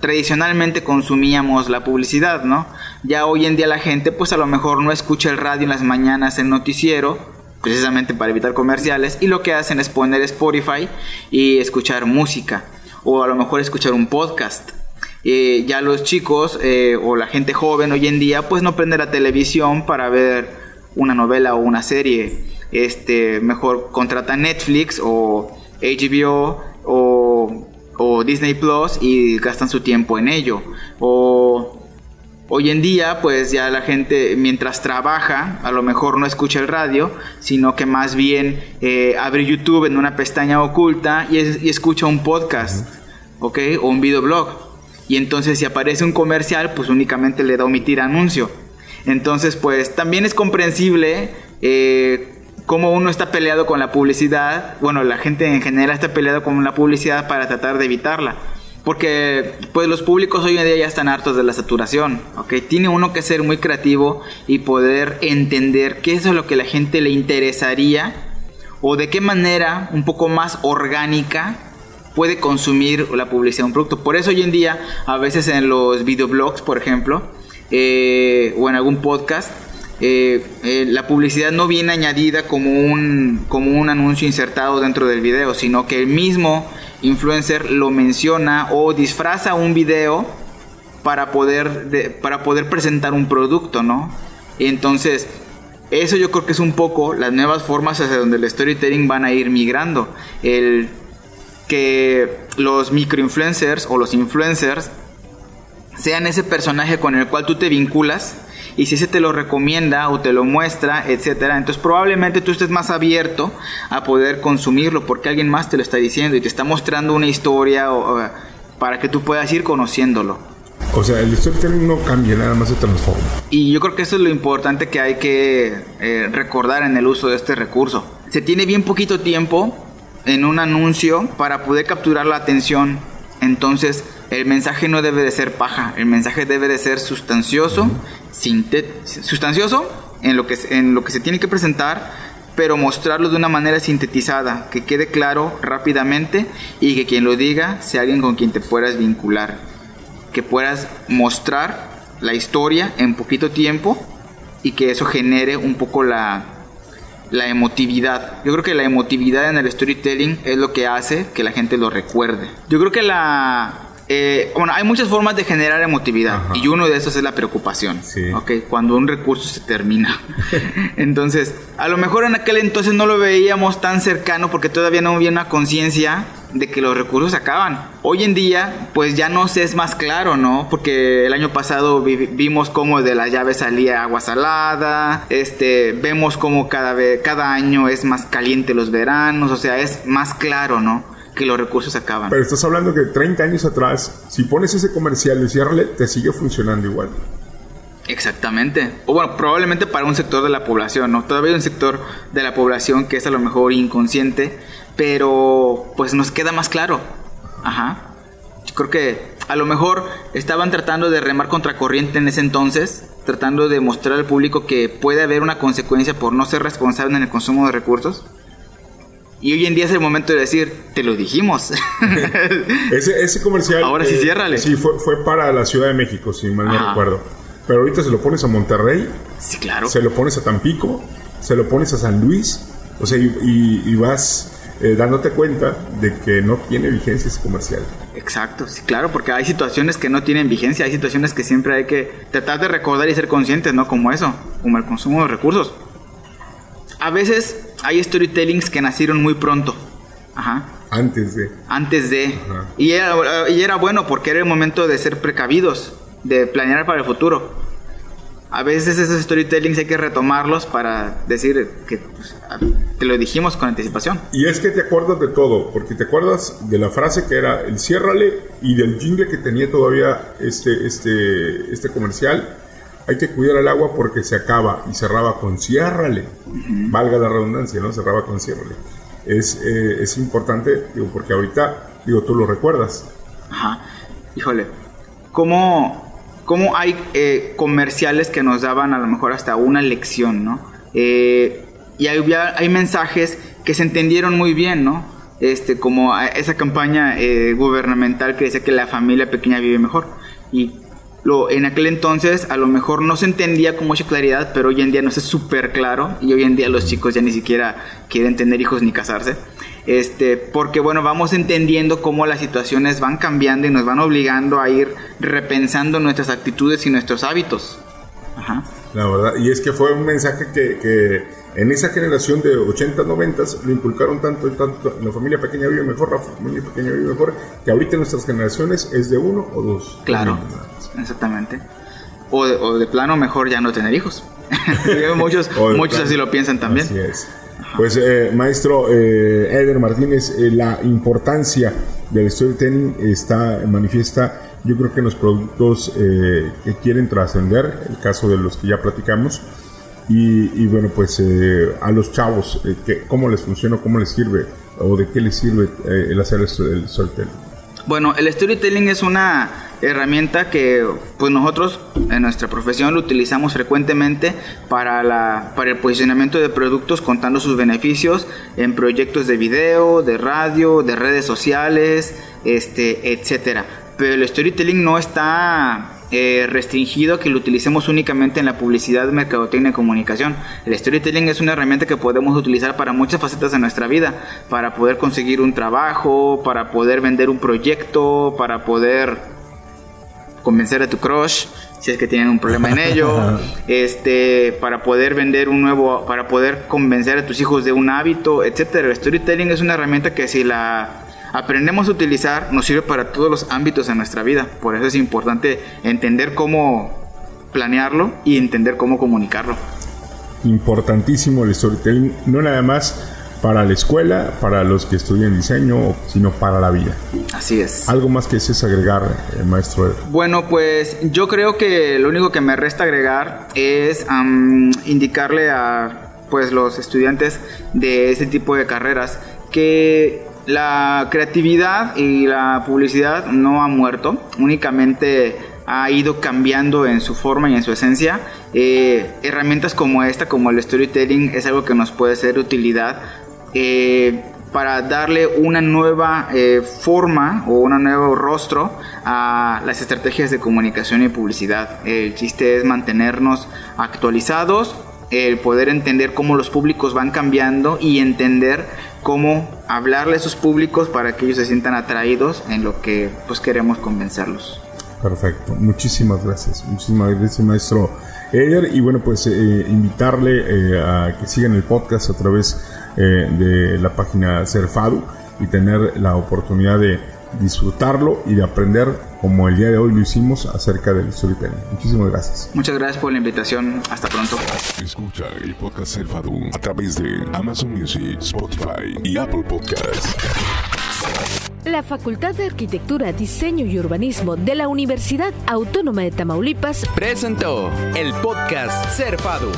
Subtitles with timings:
[0.00, 2.66] tradicionalmente consumíamos la publicidad, ¿no?
[3.02, 5.68] Ya hoy en día la gente pues a lo mejor no escucha el radio en
[5.68, 7.18] las mañanas en noticiero,
[7.60, 10.88] precisamente para evitar comerciales, y lo que hacen es poner Spotify
[11.30, 12.64] y escuchar música,
[13.04, 14.81] o a lo mejor escuchar un podcast.
[15.24, 18.98] Eh, ya los chicos eh, o la gente joven hoy en día pues no prende
[18.98, 20.50] la televisión para ver
[20.96, 22.44] una novela o una serie.
[22.72, 30.28] Este, mejor contrata Netflix o HBO o o Disney Plus y gastan su tiempo en
[30.28, 30.62] ello.
[30.98, 31.78] O
[32.48, 36.68] hoy en día, pues ya la gente mientras trabaja, a lo mejor no escucha el
[36.68, 42.22] radio, sino que más bien eh, abre YouTube en una pestaña oculta y, escucha un
[42.22, 42.88] podcast,
[43.38, 43.58] ¿ok?
[43.80, 44.71] O un videoblog.
[45.08, 48.50] Y entonces si aparece un comercial, pues únicamente le da omitir anuncio.
[49.06, 52.32] Entonces, pues también es comprensible eh,
[52.66, 56.62] cómo uno está peleado con la publicidad, bueno, la gente en general está peleado con
[56.64, 58.36] la publicidad para tratar de evitarla.
[58.84, 62.54] Porque pues los públicos hoy en día ya están hartos de la saturación, ¿ok?
[62.68, 67.00] Tiene uno que ser muy creativo y poder entender qué es lo que la gente
[67.00, 68.12] le interesaría
[68.80, 71.56] o de qué manera un poco más orgánica
[72.14, 74.00] puede consumir la publicidad de un producto.
[74.00, 77.22] Por eso hoy en día a veces en los videoblogs, por ejemplo,
[77.70, 79.50] eh, o en algún podcast,
[80.00, 85.20] eh, eh, la publicidad no viene añadida como un, como un anuncio insertado dentro del
[85.20, 86.68] video, sino que el mismo
[87.02, 90.26] influencer lo menciona o disfraza un video
[91.02, 94.12] para poder, para poder presentar un producto, ¿no?
[94.58, 95.28] Entonces,
[95.90, 99.24] eso yo creo que es un poco las nuevas formas hacia donde el storytelling van
[99.24, 100.08] a ir migrando.
[100.42, 100.88] El
[101.72, 104.90] que los microinfluencers o los influencers
[105.96, 108.36] sean ese personaje con el cual tú te vinculas
[108.76, 112.68] y si ese te lo recomienda o te lo muestra, etcétera, entonces probablemente tú estés
[112.68, 113.54] más abierto
[113.88, 117.26] a poder consumirlo porque alguien más te lo está diciendo y te está mostrando una
[117.26, 118.20] historia o,
[118.78, 120.36] para que tú puedas ir conociéndolo.
[120.92, 123.22] O sea, el storytelling no cambia, nada más se transforma.
[123.48, 127.06] Y yo creo que eso es lo importante que hay que eh, recordar en el
[127.06, 128.04] uso de este recurso.
[128.28, 129.81] Se tiene bien poquito tiempo
[130.24, 132.98] en un anuncio para poder capturar la atención.
[133.40, 137.90] Entonces, el mensaje no debe de ser paja, el mensaje debe de ser sustancioso,
[139.04, 139.90] sustancioso
[140.22, 142.12] en lo, que, en lo que se tiene que presentar,
[142.54, 146.46] pero mostrarlo de una manera sintetizada, que quede claro rápidamente
[146.80, 149.58] y que quien lo diga sea alguien con quien te puedas vincular,
[150.32, 154.06] que puedas mostrar la historia en poquito tiempo
[154.62, 156.51] y que eso genere un poco la,
[157.32, 158.44] la emotividad.
[158.44, 161.76] Yo creo que la emotividad en el storytelling es lo que hace que la gente
[161.76, 162.48] lo recuerde.
[162.68, 163.81] Yo creo que la
[164.14, 168.02] eh, bueno, hay muchas formas de generar emotividad y uno de esos es la preocupación.
[168.68, 170.20] cuando un recurso se termina.
[170.98, 175.14] entonces, a lo mejor en aquel entonces no lo veíamos tan cercano porque todavía no
[175.14, 177.88] había una conciencia de que los recursos se acaban.
[178.02, 180.66] Hoy en día, pues ya no se es más claro, ¿no?
[180.68, 186.68] Porque el año pasado vimos cómo de la llave salía agua salada, este, vemos cómo
[186.68, 191.02] cada, vez, cada año es más caliente los veranos, o sea, es más claro, ¿no?
[191.34, 192.30] Que los recursos acaban.
[192.30, 196.32] Pero estás hablando que 30 años atrás, si pones ese comercial y ciérrale, te sigue
[196.32, 197.10] funcionando igual.
[198.08, 198.92] Exactamente.
[199.06, 201.24] O bueno, probablemente para un sector de la población, ¿no?
[201.24, 202.00] Todavía hay un sector
[202.32, 204.58] de la población que es a lo mejor inconsciente,
[204.96, 207.00] pero pues nos queda más claro.
[207.62, 208.08] Ajá.
[208.66, 210.04] Yo creo que a lo mejor
[210.34, 215.22] estaban tratando de remar contracorriente en ese entonces, tratando de mostrar al público que puede
[215.22, 218.24] haber una consecuencia por no ser responsable en el consumo de recursos
[219.42, 221.72] Y hoy en día es el momento de decir, te lo dijimos.
[222.92, 223.82] ese, ese comercial.
[223.82, 224.58] Ahora sí, eh, ciérrale.
[224.58, 226.88] Sí, fue, fue para la Ciudad de México, si mal no Ajá.
[226.90, 227.20] recuerdo.
[227.66, 229.88] Pero ahorita se lo pones a Monterrey, Sí, claro.
[229.88, 231.02] se lo pones a Tampico,
[231.40, 232.60] se lo pones a San Luis,
[233.00, 234.48] o sea, y, y- y vas
[234.80, 237.82] eh, dándote cuenta de que no tiene vigencia ese comercial.
[238.16, 241.84] Exacto, sí, claro, porque hay situaciones que no tienen vigencia, hay situaciones que siempre hay
[241.86, 243.86] que tratar de recordar y ser conscientes, ¿no?
[243.86, 245.72] Como eso, como el consumo de recursos.
[247.02, 249.74] A veces hay storytellings que nacieron muy pronto,
[250.36, 251.50] ajá, Antes de.
[251.66, 252.26] antes de...
[252.26, 252.68] Ajá.
[252.76, 257.00] Y era, y era bueno porque era el momento de ser precavidos, de planear para
[257.00, 257.54] el futuro.
[258.52, 262.36] A veces esos storytellings hay que retomarlos para decir que pues,
[263.00, 264.20] te lo dijimos con anticipación.
[264.32, 267.62] Y es que te acuerdas de todo, porque te acuerdas de la frase que era
[267.62, 272.58] el ciérrale y del jingle que tenía todavía este, este, este comercial.
[273.12, 276.24] Hay que cuidar el agua porque se acaba y cerraba con ciérrale.
[276.46, 277.92] Valga la redundancia, ¿no?
[277.92, 278.74] Cerraba con ciérrale.
[279.26, 283.10] Es, eh, es importante, digo, porque ahorita, digo, tú lo recuerdas.
[283.50, 283.84] Ajá.
[284.34, 284.66] Híjole.
[285.30, 286.10] ¿Cómo,
[286.46, 290.60] cómo hay eh, comerciales que nos daban a lo mejor hasta una lección, ¿no?
[290.94, 291.66] Eh,
[291.98, 292.24] y hay,
[292.56, 295.04] hay mensajes que se entendieron muy bien, ¿no?
[295.40, 300.06] Este, como esa campaña eh, gubernamental que decía que la familia pequeña vive mejor.
[300.52, 300.72] Y
[301.24, 304.80] lo, en aquel entonces a lo mejor no se entendía con mucha claridad, pero hoy
[304.80, 306.16] en día no es súper claro.
[306.20, 307.76] Y hoy en día los chicos ya ni siquiera
[308.08, 309.36] quieren tener hijos ni casarse.
[309.86, 314.68] Este, porque bueno, vamos entendiendo cómo las situaciones van cambiando y nos van obligando a
[314.68, 317.78] ir repensando nuestras actitudes y nuestros hábitos.
[318.36, 318.64] Ajá.
[318.94, 323.02] La verdad, y es que fue un mensaje que, que en esa generación de 80,
[323.04, 324.98] 90 lo inculcaron tanto y tanto.
[325.02, 328.90] La familia pequeña vive mejor, la familia pequeña vive mejor, que ahorita en nuestras generaciones
[328.92, 330.00] es de uno o dos.
[330.04, 330.38] Claro.
[330.98, 331.60] Exactamente.
[332.30, 334.24] O de, o de plano mejor ya no tener hijos.
[335.16, 336.86] muchos muchos así lo piensan también.
[336.86, 337.28] Así es.
[337.76, 341.72] Pues, eh, maestro eh, Eder Martínez, eh, la importancia
[342.10, 347.98] del storytelling está manifiesta, yo creo que en los productos eh, que quieren trascender, el
[347.98, 349.40] caso de los que ya platicamos,
[350.08, 354.10] y, y bueno, pues eh, a los chavos, eh, que, ¿cómo les funciona, cómo les
[354.10, 354.46] sirve,
[354.78, 357.32] o de qué les sirve el hacer esto- el storytelling?
[357.86, 359.48] Bueno, el storytelling es una
[359.82, 360.86] herramienta que
[361.18, 361.80] pues nosotros
[362.10, 364.32] en nuestra profesión lo utilizamos frecuentemente
[364.68, 368.26] para, la, para el posicionamiento de productos contando sus beneficios
[368.56, 372.14] en proyectos de video, de radio, de redes sociales,
[372.44, 373.64] este, etcétera.
[373.96, 379.08] Pero el storytelling no está eh, restringido a que lo utilicemos únicamente en la publicidad,
[379.08, 380.36] mercadotecnia y comunicación.
[380.64, 384.74] El storytelling es una herramienta que podemos utilizar para muchas facetas de nuestra vida, para
[384.74, 389.41] poder conseguir un trabajo, para poder vender un proyecto, para poder
[390.42, 391.46] convencer a tu crush
[391.82, 396.28] si es que tienen un problema en ello, este, para poder vender un nuevo, para
[396.28, 398.88] poder convencer a tus hijos de un hábito, etcétera.
[398.88, 403.30] El storytelling es una herramienta que si la aprendemos a utilizar nos sirve para todos
[403.30, 404.46] los ámbitos de nuestra vida.
[404.60, 407.02] Por eso es importante entender cómo
[407.52, 409.56] planearlo y entender cómo comunicarlo.
[410.44, 413.11] Importantísimo el storytelling, no nada más
[413.42, 416.96] para la escuela, para los que estudian diseño, sino para la vida.
[417.34, 417.88] Así es.
[417.88, 419.94] Algo más que es agregar, eh, maestro.
[420.10, 426.12] Bueno, pues yo creo que lo único que me resta agregar es am, indicarle a
[426.30, 427.40] pues los estudiantes
[427.74, 429.18] de ese tipo de carreras
[429.50, 435.36] que la creatividad y la publicidad no ha muerto, únicamente
[435.66, 438.20] ha ido cambiando en su forma y en su esencia.
[438.54, 443.02] Eh, herramientas como esta, como el storytelling, es algo que nos puede ser de utilidad
[443.54, 444.22] eh,
[444.52, 448.70] para darle una nueva eh, forma o un nuevo rostro
[449.04, 451.86] a las estrategias de comunicación y publicidad.
[451.86, 453.48] El chiste es mantenernos
[453.78, 454.76] actualizados,
[455.10, 458.66] el poder entender cómo los públicos van cambiando y entender
[459.02, 463.40] cómo hablarle a esos públicos para que ellos se sientan atraídos en lo que pues
[463.40, 464.60] queremos convencerlos.
[465.02, 466.64] Perfecto, muchísimas gracias.
[466.64, 467.90] Muchísimas gracias, maestro
[468.32, 468.70] Eder.
[468.72, 472.62] Y bueno, pues eh, invitarle a que sigan el podcast a través
[472.96, 475.02] eh, de la página Serfadu
[475.40, 477.00] y tener la oportunidad de
[477.40, 478.88] disfrutarlo y de aprender,
[479.20, 481.56] como el día de hoy lo hicimos, acerca del storytelling.
[481.72, 482.50] Muchísimas gracias.
[482.54, 483.80] Muchas gracias por la invitación.
[483.90, 484.36] Hasta pronto.
[484.82, 490.14] Escucha el podcast Serfadu a través de Amazon Music, Spotify y Apple Podcasts.
[491.64, 498.12] La Facultad de Arquitectura, Diseño y Urbanismo de la Universidad Autónoma de Tamaulipas Presentó el
[498.14, 499.52] podcast Ser Fadu.